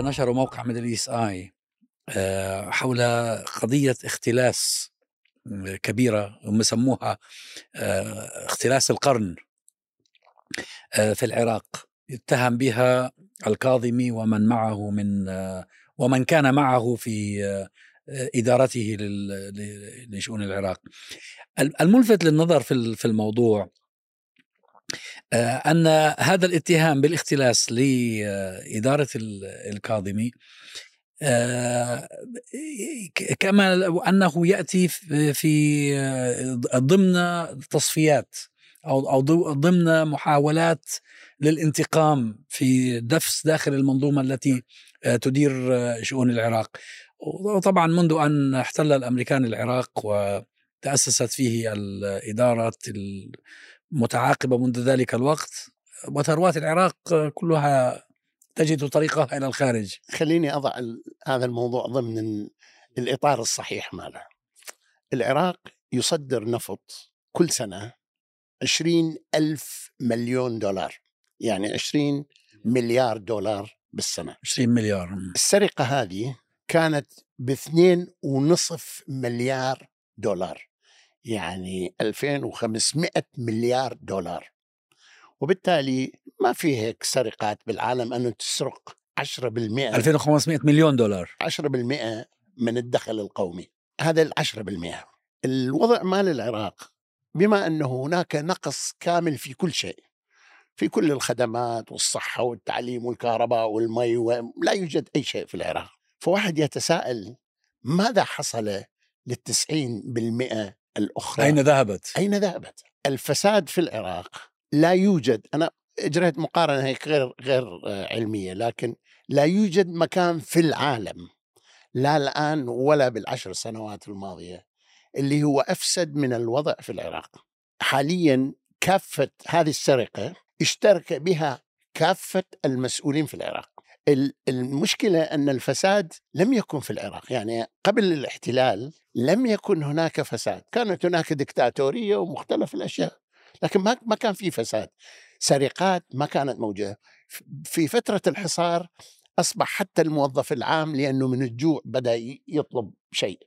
نشروا 0.00 0.34
موقع 0.34 0.62
Middle 0.62 0.84
East 0.84 1.08
Eye 1.08 1.52
حول 2.70 3.02
قضية 3.42 3.96
اختلاس 4.04 4.90
كبيرة 5.82 6.38
هم 6.44 6.62
سموها 6.62 7.18
آه، 7.76 8.46
اختلاس 8.46 8.90
القرن 8.90 9.36
آه، 10.94 11.12
في 11.12 11.26
العراق 11.26 11.88
اتهم 12.10 12.56
بها 12.56 13.12
الكاظمي 13.46 14.10
ومن 14.10 14.46
معه 14.46 14.90
من 14.90 15.28
آه، 15.28 15.66
ومن 15.98 16.24
كان 16.24 16.54
معه 16.54 16.94
في 16.94 17.42
إدارته 18.08 18.96
لشؤون 20.08 20.42
العراق. 20.42 20.80
الملفت 21.80 22.24
للنظر 22.24 22.62
في 22.96 23.04
الموضوع 23.04 23.70
أن 25.66 25.86
هذا 26.18 26.46
الاتهام 26.46 27.00
بالاختلاس 27.00 27.72
لإدارة 27.72 29.08
الكاظمي 29.70 30.30
كما 33.40 33.86
أنه 34.08 34.46
يأتي 34.46 34.88
في 35.32 35.92
ضمن 36.76 37.14
تصفيات 37.70 38.36
أو 38.86 39.10
أو 39.10 39.20
ضمن 39.52 40.04
محاولات 40.04 40.84
للانتقام 41.40 42.38
في 42.48 43.00
دفس 43.00 43.46
داخل 43.46 43.74
المنظومة 43.74 44.20
التي 44.20 44.62
تدير 45.22 45.52
شؤون 46.02 46.30
العراق. 46.30 46.76
وطبعا 47.20 47.86
منذ 47.86 48.12
أن 48.12 48.54
احتل 48.54 48.92
الأمريكان 48.92 49.44
العراق 49.44 50.06
وتأسست 50.06 51.30
فيه 51.32 51.72
الادارات 51.72 52.82
المتعاقبه 53.92 54.58
منذ 54.58 54.80
ذلك 54.80 55.14
الوقت 55.14 55.70
وثروات 56.08 56.56
العراق 56.56 57.28
كلها 57.34 58.06
تجد 58.54 58.88
طريقها 58.88 59.36
إلى 59.36 59.46
الخارج. 59.46 59.96
خليني 60.10 60.54
أضع 60.54 60.80
هذا 61.26 61.44
الموضوع 61.44 61.86
ضمن 61.86 62.48
الإطار 62.98 63.40
الصحيح 63.40 63.94
ماله. 63.94 64.22
العراق 65.12 65.60
يصدر 65.92 66.50
نفط 66.50 67.12
كل 67.32 67.50
سنة 67.50 67.92
20 68.62 69.16
ألف 69.34 69.90
مليون 70.00 70.58
دولار 70.58 70.94
يعني 71.40 71.72
20 71.72 72.24
مليار 72.64 73.16
دولار 73.16 73.76
بالسنة. 73.92 74.36
20 74.44 74.68
مليار. 74.68 75.16
السرقة 75.34 75.84
هذه 75.84 76.36
كانت 76.68 77.06
باثنين 77.38 78.06
ونصف 78.22 79.02
مليار 79.08 79.88
دولار. 80.16 80.65
يعني 81.26 81.94
2500 82.00 83.10
مليار 83.38 83.94
دولار. 84.00 84.50
وبالتالي 85.40 86.12
ما 86.40 86.52
في 86.52 86.76
هيك 86.76 87.02
سرقات 87.02 87.58
بالعالم 87.66 88.12
أنه 88.12 88.30
تسرق 88.30 88.96
10% 89.20 89.96
2500 89.96 90.58
مليون 90.64 90.96
دولار. 90.96 91.30
10% 91.42 92.26
من 92.56 92.78
الدخل 92.78 93.20
القومي. 93.20 93.70
هذا 94.00 94.22
ال 94.22 94.32
10% 94.38 95.04
الوضع 95.44 96.02
مال 96.02 96.28
العراق 96.28 96.92
بما 97.34 97.66
أنه 97.66 98.02
هناك 98.04 98.36
نقص 98.36 98.92
كامل 99.00 99.38
في 99.38 99.54
كل 99.54 99.72
شيء. 99.72 100.04
في 100.76 100.88
كل 100.88 101.12
الخدمات 101.12 101.92
والصحة 101.92 102.42
والتعليم 102.42 103.06
والكهرباء 103.06 103.68
والمي 103.68 104.16
لا 104.62 104.72
يوجد 104.72 105.08
أي 105.16 105.22
شيء 105.22 105.46
في 105.46 105.54
العراق. 105.54 105.90
فواحد 106.18 106.58
يتساءل 106.58 107.36
ماذا 107.82 108.24
حصل 108.24 108.82
للتسعين 109.26 110.02
بالمئة 110.04 110.74
الأخرى 110.98 111.46
أين 111.46 111.58
ذهبت؟ 111.58 112.12
أين 112.18 112.34
ذهبت؟ 112.34 112.82
الفساد 113.06 113.68
في 113.68 113.80
العراق 113.80 114.36
لا 114.72 114.92
يوجد 114.92 115.46
أنا 115.54 115.70
اجريت 115.98 116.38
مقارنة 116.38 116.84
هيك 116.84 117.08
غير 117.08 117.32
غير 117.40 117.80
علمية 117.86 118.52
لكن 118.52 118.96
لا 119.28 119.44
يوجد 119.44 119.88
مكان 119.88 120.38
في 120.38 120.60
العالم 120.60 121.28
لا 121.94 122.16
الآن 122.16 122.68
ولا 122.68 123.08
بالعشر 123.08 123.52
سنوات 123.52 124.08
الماضية 124.08 124.66
اللي 125.16 125.42
هو 125.42 125.60
أفسد 125.60 126.14
من 126.14 126.32
الوضع 126.32 126.74
في 126.80 126.92
العراق. 126.92 127.44
حاليا 127.82 128.52
كافة 128.80 129.30
هذه 129.48 129.70
السرقة 129.70 130.34
اشترك 130.60 131.12
بها 131.12 131.62
كافة 131.94 132.44
المسؤولين 132.64 133.26
في 133.26 133.34
العراق. 133.34 133.70
المشكلة 134.48 135.22
أن 135.22 135.48
الفساد 135.48 136.12
لم 136.34 136.52
يكن 136.52 136.80
في 136.80 136.90
العراق، 136.90 137.32
يعني 137.32 137.66
قبل 137.84 138.12
الاحتلال 138.12 138.92
لم 139.16 139.46
يكن 139.46 139.82
هناك 139.82 140.22
فساد، 140.22 140.62
كانت 140.72 141.06
هناك 141.06 141.32
دكتاتورية 141.32 142.16
ومختلف 142.16 142.74
الأشياء، 142.74 143.18
لكن 143.62 143.80
ما 143.80 143.96
ما 144.06 144.14
كان 144.14 144.32
في 144.32 144.50
فساد. 144.50 144.88
سرقات 145.38 146.04
ما 146.14 146.26
كانت 146.26 146.60
موجودة. 146.60 147.00
في 147.64 147.88
فترة 147.88 148.20
الحصار 148.26 148.88
أصبح 149.38 149.66
حتى 149.66 150.02
الموظف 150.02 150.52
العام 150.52 150.96
لأنه 150.96 151.28
من 151.28 151.42
الجوع 151.42 151.80
بدأ 151.84 152.14
يطلب 152.48 152.92
شيء. 153.12 153.38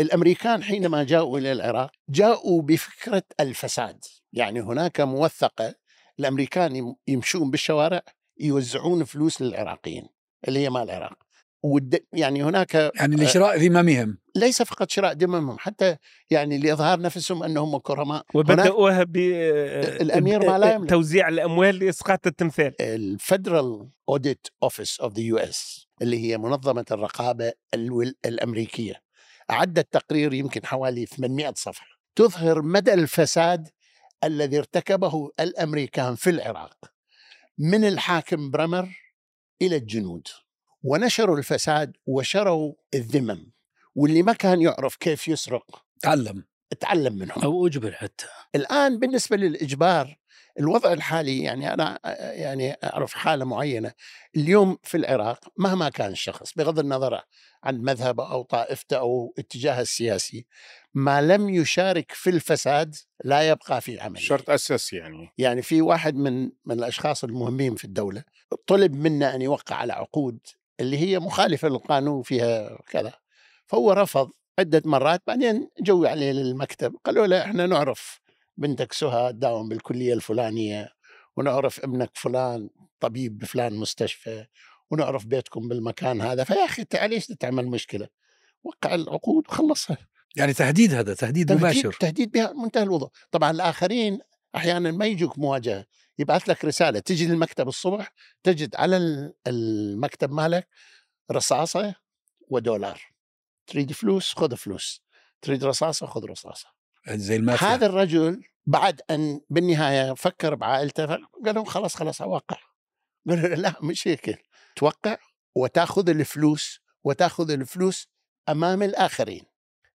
الأمريكان 0.00 0.62
حينما 0.62 1.04
جاءوا 1.04 1.38
إلى 1.38 1.52
العراق 1.52 1.90
جاءوا 2.08 2.62
بفكرة 2.62 3.22
الفساد. 3.40 4.04
يعني 4.32 4.60
هناك 4.60 5.00
موثقة 5.00 5.74
الأمريكان 6.18 6.94
يمشون 7.08 7.50
بالشوارع 7.50 8.02
يوزعون 8.40 9.04
فلوس 9.04 9.42
للعراقيين 9.42 10.06
اللي 10.48 10.60
هي 10.60 10.70
مال 10.70 10.82
العراق. 10.82 11.18
ود 11.62 12.04
يعني 12.12 12.42
هناك 12.42 12.74
يعني 12.74 13.16
لشراء 13.16 13.58
ذممهم 13.58 14.18
ليس 14.36 14.62
فقط 14.62 14.90
شراء 14.90 15.12
ذممهم 15.12 15.58
حتى 15.58 15.96
يعني 16.30 16.58
لإظهار 16.58 17.00
نفسهم 17.00 17.42
أنهم 17.42 17.78
كرماء. 17.78 18.24
وبدأوها 18.34 19.04
وهب 19.04 19.16
الأمير 20.00 20.50
ما 20.50 20.58
لا 20.58 20.74
يملك. 20.74 20.90
توزيع 20.90 21.28
الأموال 21.28 21.78
لإسقاط 21.78 22.26
التمثال. 22.26 22.74
ال 22.80 23.88
Federal 24.08 24.46
Audit 24.62 25.00
Office 25.00 25.14
of 25.14 25.20
the 25.20 25.38
US 25.38 25.86
اللي 26.02 26.18
هي 26.18 26.38
منظمة 26.38 26.84
الرقابة 26.90 27.52
الأمريكية. 28.26 29.02
أعدت 29.50 29.92
تقرير 29.92 30.32
يمكن 30.32 30.66
حوالي 30.66 31.06
800 31.06 31.52
صفحة. 31.56 31.86
تظهر 32.16 32.62
مدى 32.62 32.94
الفساد 32.94 33.68
الذي 34.24 34.58
ارتكبه 34.58 35.30
الأمريكان 35.40 36.14
في 36.14 36.30
العراق 36.30 36.76
من 37.58 37.84
الحاكم 37.84 38.50
برمر 38.50 38.88
إلى 39.62 39.76
الجنود. 39.76 40.28
ونشروا 40.82 41.38
الفساد 41.38 41.96
وشروا 42.06 42.74
الذمم 42.94 43.50
واللي 43.94 44.22
ما 44.22 44.32
كان 44.32 44.62
يعرف 44.62 44.96
كيف 44.96 45.28
يسرق 45.28 45.84
تعلم. 46.02 46.44
تعلم 46.80 47.14
منهم. 47.14 47.42
أو 47.42 47.66
أجبر 47.66 47.92
حتى. 47.92 48.26
الآن 48.54 48.98
بالنسبة 48.98 49.36
للإجبار 49.36 50.16
الوضع 50.60 50.92
الحالي 50.92 51.42
يعني 51.42 51.74
أنا 51.74 51.98
يعني 52.32 52.76
أعرف 52.84 53.14
حالة 53.14 53.44
معينة. 53.44 53.92
اليوم 54.36 54.78
في 54.82 54.96
العراق 54.96 55.38
مهما 55.56 55.88
كان 55.88 56.12
الشخص 56.12 56.52
بغض 56.56 56.78
النظر 56.78 57.20
عن 57.64 57.80
مذهبه 57.80 58.30
أو 58.32 58.42
طائفته 58.42 58.96
أو 58.96 59.34
اتجاهه 59.38 59.80
السياسي 59.80 60.46
ما 60.94 61.22
لم 61.22 61.48
يشارك 61.48 62.12
في 62.12 62.30
الفساد 62.30 62.94
لا 63.24 63.48
يبقى 63.48 63.80
في 63.80 64.00
عمل 64.00 64.18
شرط 64.18 64.50
اساسي 64.50 64.96
يعني. 64.96 65.32
يعني 65.38 65.62
في 65.62 65.82
واحد 65.82 66.14
من 66.14 66.42
من 66.42 66.78
الأشخاص 66.78 67.24
المهمين 67.24 67.74
في 67.74 67.84
الدولة 67.84 68.24
طلب 68.66 68.94
منا 68.94 69.34
أن 69.34 69.42
يوقع 69.42 69.76
على 69.76 69.92
عقود 69.92 70.38
اللي 70.80 70.98
هي 70.98 71.18
مخالفة 71.18 71.68
للقانون 71.68 72.22
فيها 72.22 72.78
كذا. 72.90 73.12
فهو 73.66 73.92
رفض 73.92 74.30
عدة 74.58 74.82
مرات 74.84 75.22
بعدين 75.26 75.68
جو 75.80 76.04
عليه 76.04 76.32
للمكتب 76.32 76.96
قالوا 77.04 77.26
له 77.26 77.40
إحنا 77.40 77.66
نعرف 77.66 78.20
بنتك 78.56 78.92
سهى 78.92 79.32
تداوم 79.32 79.68
بالكلية 79.68 80.14
الفلانية 80.14 80.88
ونعرف 81.36 81.80
ابنك 81.84 82.10
فلان 82.14 82.70
طبيب 83.00 83.38
بفلان 83.38 83.74
مستشفى 83.74 84.46
ونعرف 84.90 85.26
بيتكم 85.26 85.68
بالمكان 85.68 86.20
هذا. 86.20 86.44
فيا 86.44 86.64
أخي 86.64 86.82
انت 86.82 86.96
ليش 86.96 87.26
تعمل 87.26 87.66
مشكلة؟ 87.66 88.08
وقع 88.64 88.94
العقود 88.94 89.44
وخلصها 89.48 89.98
يعني 90.36 90.52
تهديد 90.52 90.94
هذا 90.94 91.14
تهديد, 91.14 91.48
تهديد 91.48 91.64
مباشر. 91.64 91.92
تهديد 91.92 92.30
بها 92.30 92.52
منتهى 92.52 92.82
الوضوح 92.82 93.10
طبعا 93.30 93.50
الآخرين 93.50 94.18
أحيانا 94.56 94.90
ما 94.90 95.06
يجوك 95.06 95.38
مواجهة. 95.38 95.84
يبعث 96.20 96.48
لك 96.48 96.64
رسالة. 96.64 97.00
تجي 97.00 97.26
للمكتب 97.26 97.68
الصبح 97.68 98.12
تجد 98.42 98.76
على 98.76 98.96
المكتب 99.46 100.32
مالك 100.32 100.68
رصاصة 101.32 101.94
ودولار. 102.48 103.00
تريد 103.66 103.92
فلوس 103.92 104.34
خذ 104.34 104.56
فلوس. 104.56 105.02
تريد 105.42 105.64
رصاصة 105.64 106.06
خذ 106.06 106.24
رصاصة. 106.24 106.68
زي 107.08 107.36
المافيا 107.36 107.66
هذا 107.66 107.86
الرجل 107.86 108.42
بعد 108.66 109.00
أن 109.10 109.40
بالنهاية 109.50 110.14
فكر 110.14 110.54
بعائلته 110.54 111.06
قال 111.06 111.54
لهم 111.54 111.64
خلاص 111.64 111.94
خلاص 111.94 112.22
أوقع. 112.22 112.56
قالوا 113.28 113.48
لا 113.48 113.74
مش 113.82 114.08
هيك. 114.08 114.42
توقع 114.76 115.16
وتأخذ 115.54 116.08
الفلوس 116.08 116.80
وتأخذ 117.04 117.50
الفلوس 117.50 118.08
أمام 118.48 118.82
الآخرين. 118.82 119.49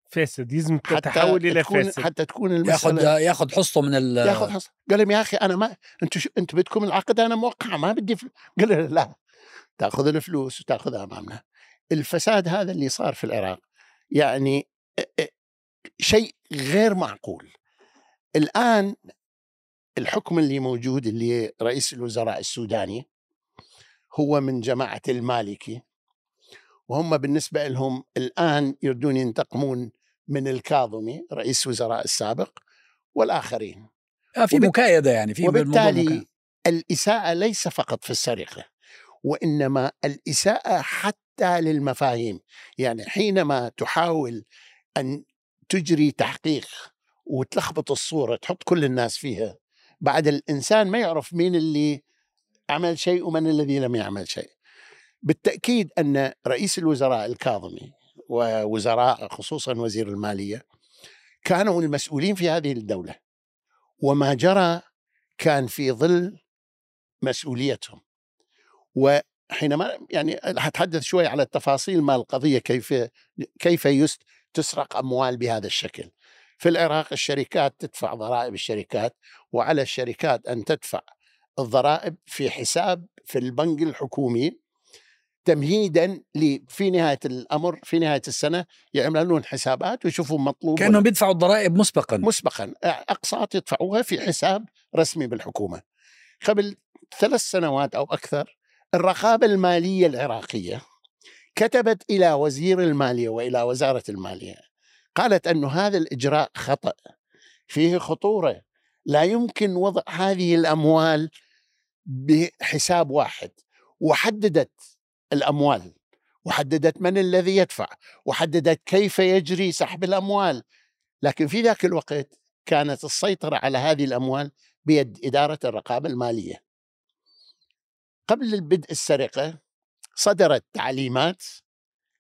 فاسد 0.10 0.52
يزم 0.52 0.78
تحول 0.78 1.46
إلى 1.46 1.64
فاسد. 1.64 2.00
حتى 2.00 2.26
تكون 2.26 2.52
المسألة 2.52 3.02
ياخذ 3.02 3.22
ياخذ 3.22 3.52
حصته 3.56 3.82
من 3.82 3.96
ال 3.96 4.18
ياخذ 4.18 4.50
حصته 4.50 4.72
قال 4.90 5.00
لهم 5.00 5.12
يا 5.12 5.22
أخي 5.22 5.38
أنا 5.38 5.56
ما 5.56 5.76
أنتم 6.04 6.20
شو 6.20 6.30
أنتم 6.38 6.58
بدكم 6.58 6.84
العقد 6.84 7.20
أنا 7.20 7.36
موقع 7.36 7.78
ما 7.78 7.92
بدي 7.94 8.16
فلوس 8.16 8.32
قال 8.60 8.70
له 8.70 8.82
لا 8.82 9.16
تأخذ 9.78 10.08
الفلوس 10.08 10.62
وتاخذها 10.62 11.04
أمامنا. 11.04 11.44
الفساد 11.92 12.48
هذا 12.48 12.72
اللي 12.72 12.90
صار 12.90 13.14
في 13.14 13.24
العراق 13.24 13.60
يعني 14.12 14.68
شيء 16.00 16.36
غير 16.54 16.96
معقول. 16.96 17.52
الآن 18.36 18.96
الحكم 19.98 20.40
اللي 20.40 20.60
موجود 20.60 21.08
اللي 21.08 21.52
رئيس 21.62 21.94
الوزراء 21.94 22.40
السوداني 22.40 23.10
هو 24.20 24.42
من 24.42 24.62
جماعة 24.62 25.02
المالكي 25.10 25.82
وهم 26.88 27.18
بالنسبة 27.18 27.68
لهم 27.68 28.04
الآن 28.18 28.76
يريدون 28.84 29.18
ينتقمون 29.18 29.92
من 30.28 30.48
الكاظمي 30.48 31.22
رئيس 31.34 31.68
وزراء 31.68 32.04
السابق 32.06 32.60
والآخرين. 33.16 33.90
آه 34.38 34.46
في 34.46 34.56
وبت- 34.56 34.66
مكايدة 34.66 35.12
يعني 35.12 35.34
في 35.34 35.48
وبالتالي 35.48 36.04
مكايدة. 36.04 36.26
الإساءة 36.68 37.34
ليس 37.34 37.68
فقط 37.68 38.04
في 38.04 38.10
السرقة 38.10 38.66
وإنما 39.24 39.92
الإساءة 40.06 40.82
حتى 40.82 41.62
للمفاهيم. 41.62 42.40
يعني 42.78 43.06
حينما 43.06 43.70
تحاول 43.78 44.46
أن 44.98 45.24
تجري 45.70 46.12
تحقيق 46.12 46.68
وتلخبط 47.26 47.92
الصورة 47.92 48.36
تحط 48.36 48.64
كل 48.64 48.86
الناس 48.86 49.18
فيها 49.18 49.58
بعد 50.02 50.28
الإنسان 50.28 50.88
ما 50.88 51.00
يعرف 51.00 51.34
مين 51.34 51.56
اللي 51.56 52.04
عمل 52.70 53.00
شيء 53.00 53.28
ومن 53.28 53.48
الذي 53.48 53.80
لم 53.80 53.96
يعمل 53.96 54.28
شيء. 54.30 54.50
بالتأكيد 55.22 55.90
أن 55.98 56.34
رئيس 56.48 56.78
الوزراء 56.78 57.26
الكاظمي 57.26 57.94
ووزراء 58.30 59.28
خصوصا 59.28 59.74
وزير 59.74 60.08
المالية 60.08 60.66
كانوا 61.44 61.82
المسؤولين 61.82 62.36
في 62.36 62.50
هذه 62.50 62.72
الدولة. 62.72 63.16
وما 64.00 64.34
جرى 64.34 64.82
كان 65.38 65.68
في 65.68 65.92
ظل 65.92 66.38
مسؤوليتهم. 67.22 68.02
وحينما 68.96 69.98
يعني 70.10 70.40
هتحدث 70.44 71.04
شوي 71.04 71.28
على 71.28 71.44
التفاصيل 71.44 72.02
مال 72.02 72.16
القضية 72.16 72.60
كيف 72.60 72.94
كيف 73.60 73.86
يست 73.86 74.22
تسرق 74.54 74.98
أموال 74.98 75.38
بهذا 75.38 75.68
الشكل. 75.68 76.12
في 76.58 76.70
العراق 76.70 77.08
الشركات 77.12 77.76
تدفع 77.80 78.14
ضرائب 78.14 78.54
الشركات 78.54 79.16
وعلى 79.52 79.82
الشركات 79.82 80.48
أن 80.48 80.66
تدفع 80.66 81.02
الضرائب 81.60 82.16
في 82.26 82.50
حساب 82.50 83.06
في 83.26 83.40
البنك 83.40 83.82
الحكومي 83.82 84.60
تمهيدا 85.46 86.22
في 86.68 86.90
نهاية 86.92 87.20
الأمر 87.26 87.80
في 87.84 88.00
نهاية 88.00 88.22
السنة 88.28 88.66
يعملون 88.94 89.44
حسابات 89.44 90.06
ويشوفوا 90.06 90.40
مطلوب 90.40 90.80
كأنهم 90.80 91.04
بيدفعوا 91.04 91.32
الضرائب 91.32 91.78
مسبقا. 91.78 92.18
مسبقا. 92.18 92.74
أقساط 92.84 93.56
يدفعوها 93.56 94.02
في 94.02 94.22
حساب 94.22 94.66
رسمي 94.96 95.28
بالحكومة. 95.28 95.82
قبل 96.48 96.76
ثلاث 97.20 97.42
سنوات 97.42 97.96
أو 97.96 98.04
أكثر 98.04 98.58
الرقابة 98.94 99.46
المالية 99.48 100.08
العراقية 100.08 100.82
كتبت 101.56 102.04
إلى 102.10 102.34
وزير 102.34 102.80
المالية 102.80 103.30
وإلى 103.30 103.62
وزارة 103.62 104.04
المالية 104.10 104.56
قالت 105.16 105.48
انه 105.48 105.68
هذا 105.68 105.98
الإجراء 105.98 106.52
خطأ. 106.56 106.94
فيه 107.68 107.98
خطورة. 107.98 108.62
لا 109.06 109.24
يمكن 109.24 109.76
وضع 109.76 110.02
هذه 110.10 110.56
الأموال 110.56 111.30
بحساب 112.06 113.12
واحد. 113.12 113.52
وحددت 114.00 114.72
الأموال 115.34 115.94
وحددت 116.46 117.02
من 117.02 117.18
الذي 117.18 117.58
يدفع 117.58 117.88
وحددت 118.26 118.82
كيف 118.86 119.20
يجري 119.20 119.72
سحب 119.72 120.04
الأموال. 120.04 120.64
لكن 121.22 121.48
في 121.48 121.62
ذاك 121.62 121.86
الوقت 121.86 122.40
كانت 122.66 123.04
السيطرة 123.04 123.56
على 123.64 123.78
هذه 123.78 124.04
الأموال 124.04 124.52
بيد 124.86 125.20
إدارة 125.24 125.60
الرقابة 125.66 126.10
المالية. 126.10 126.64
قبل 128.28 128.54
البدء 128.54 128.92
السرقة 128.92 129.60
صدرت 130.16 130.66
تعليمات 130.74 131.44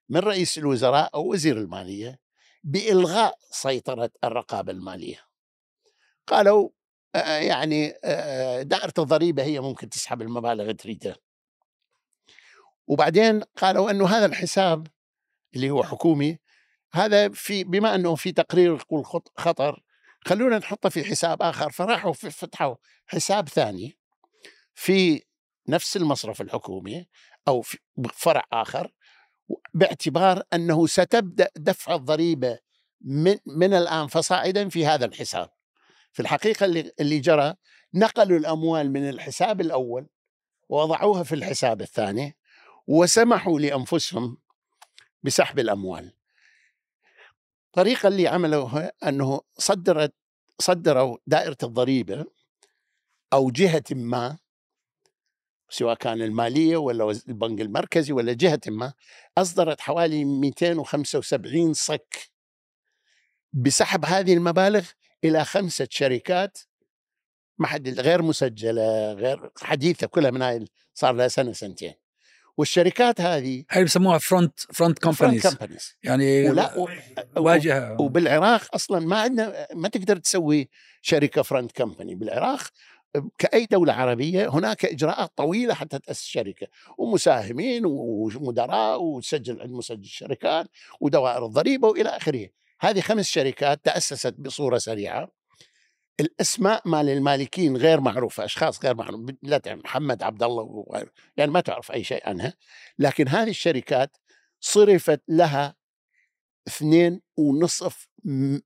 من 0.09 0.19
رئيس 0.19 0.57
الوزراء 0.57 1.09
أو 1.13 1.31
وزير 1.31 1.57
المالية 1.57 2.19
بإلغاء 2.63 3.37
سيطرة 3.51 4.09
الرقابة 4.23 4.71
المالية. 4.71 5.19
قالوا 6.27 6.69
آه، 7.15 7.37
يعني 7.37 7.93
آه، 8.03 8.61
دائرة 8.61 8.93
الضريبة 8.97 9.43
هي 9.43 9.59
ممكن 9.59 9.89
تسحب 9.89 10.21
المبالغ 10.21 10.71
تريدها. 10.71 11.15
وبعدين 12.87 13.39
قالوا 13.41 13.91
إنه 13.91 14.07
هذا 14.07 14.25
الحساب 14.25 14.87
اللي 15.55 15.69
هو 15.69 15.83
حكومي 15.83 16.39
هذا 16.93 17.29
في 17.29 17.63
بما 17.63 17.95
إنه 17.95 18.15
في 18.15 18.31
تقرير 18.31 18.75
يقول 18.75 19.05
خط- 19.05 19.31
خطر 19.37 19.83
خلونا 20.25 20.57
نحطه 20.57 20.89
في 20.89 21.03
حساب 21.03 21.41
آخر 21.41 21.71
فراحوا 21.71 22.13
في- 22.13 22.29
فتحوا 22.31 22.75
حساب 23.07 23.49
ثاني 23.49 23.97
في 24.73 25.23
نفس 25.69 25.97
المصرف 25.97 26.41
الحكومي 26.41 27.07
أو 27.47 27.61
في 27.61 27.77
فرع 28.13 28.43
آخر 28.53 28.91
باعتبار 29.73 30.43
إنه 30.53 30.87
ستبدأ 30.87 31.49
دفع 31.55 31.95
الضريبة 31.95 32.59
من 33.01 33.37
من 33.45 33.73
الآن 33.73 34.07
فصاعدا 34.07 34.69
في 34.69 34.85
هذا 34.85 35.05
الحساب. 35.05 35.49
في 36.11 36.19
الحقيقة 36.21 36.65
اللي 36.65 36.91
اللي 36.99 37.19
جرى 37.19 37.53
نقلوا 37.93 38.37
الأموال 38.39 38.91
من 38.91 39.09
الحساب 39.09 39.61
الأول 39.61 40.07
ووضعوها 40.69 41.23
في 41.23 41.35
الحساب 41.35 41.81
الثاني 41.81 42.37
وسمحوا 42.87 43.59
لأنفسهم 43.59 44.37
بسحب 45.23 45.59
الأموال. 45.59 46.13
الطريقة 47.65 48.07
اللي 48.07 48.27
عملوها 48.27 48.91
أنه 49.07 49.41
صدرت 49.57 50.13
صدروا 50.59 51.17
دائرة 51.27 51.57
الضريبة 51.63 52.25
أو 53.33 53.51
جهة 53.51 53.83
ما 53.91 54.37
سواء 55.69 55.95
كان 55.95 56.21
المالية 56.21 56.77
ولا 56.77 57.11
البنك 57.27 57.61
المركزي 57.61 58.13
ولا 58.13 58.33
جهة 58.33 58.61
ما 58.67 58.93
أصدرت 59.37 59.81
حوالي 59.81 60.25
275 60.25 61.73
صك 61.73 62.31
بسحب 63.53 64.05
هذه 64.05 64.33
المبالغ 64.33 64.89
إلى 65.23 65.45
خمسة 65.45 65.87
شركات 65.91 66.59
ما 67.57 67.67
حد 67.67 67.99
غير 67.99 68.21
مسجلة 68.21 69.13
غير 69.13 69.51
حديثة 69.61 70.07
كلها 70.07 70.31
من 70.31 70.41
هاي 70.41 70.65
صار 70.93 71.13
لها 71.13 71.27
سنة 71.27 71.53
سنتين 71.53 71.93
والشركات 72.57 73.21
هذه 73.21 73.63
هاي 73.71 73.83
بسموها 73.83 74.17
front 74.17 74.59
front 74.59 74.99
companies 74.99 75.43
يعني 76.03 76.49
ولا 76.49 76.77
و- 76.77 76.87
واجهة. 77.37 78.01
وبالعراق 78.01 78.75
أصلا 78.75 78.99
ما 78.99 79.19
عندنا 79.21 79.67
ما 79.73 79.87
تقدر 79.89 80.17
تسوي 80.17 80.69
شركة 81.01 81.41
front 81.41 81.71
company 81.71 82.15
بالعراق 82.15 82.61
كأي 83.37 83.65
دولة 83.65 83.93
عربية 83.93 84.49
هناك 84.49 84.85
إجراءات 84.85 85.31
طويلة 85.35 85.73
حتى 85.73 85.99
تأسس 85.99 86.23
شركة. 86.25 86.67
ومساهمين 86.97 87.81
ومدراء 87.85 89.01
وتسجل 89.03 89.61
عند 89.61 89.71
مسجل 89.71 89.99
الشركات 89.99 90.67
ودوائر 91.01 91.45
الضريبة 91.45 91.87
وإلى 91.87 92.09
آخره. 92.09 92.47
هذه 92.79 92.99
خمس 93.01 93.25
شركات 93.27 93.85
تأسست 93.85 94.33
بصورة 94.37 94.77
سريعة. 94.77 95.29
الأسماء 96.19 96.81
مال 96.87 97.09
المالكين 97.09 97.77
غير 97.77 98.01
معروفة 98.01 98.45
أشخاص 98.45 98.85
غير 98.85 98.95
معروف 98.95 99.31
لا 99.43 99.57
تعرف 99.57 99.79
محمد 99.83 100.23
عبد 100.23 100.43
الله 100.43 100.63
وغيره 100.63 101.11
يعني 101.37 101.51
ما 101.51 101.61
تعرف 101.61 101.91
أي 101.91 102.03
شيء 102.03 102.29
عنها. 102.29 102.53
لكن 102.99 103.27
هذه 103.27 103.49
الشركات 103.49 104.17
صرفت 104.59 105.21
لها 105.27 105.75
اثنين 106.67 107.21
ونصف 107.37 108.07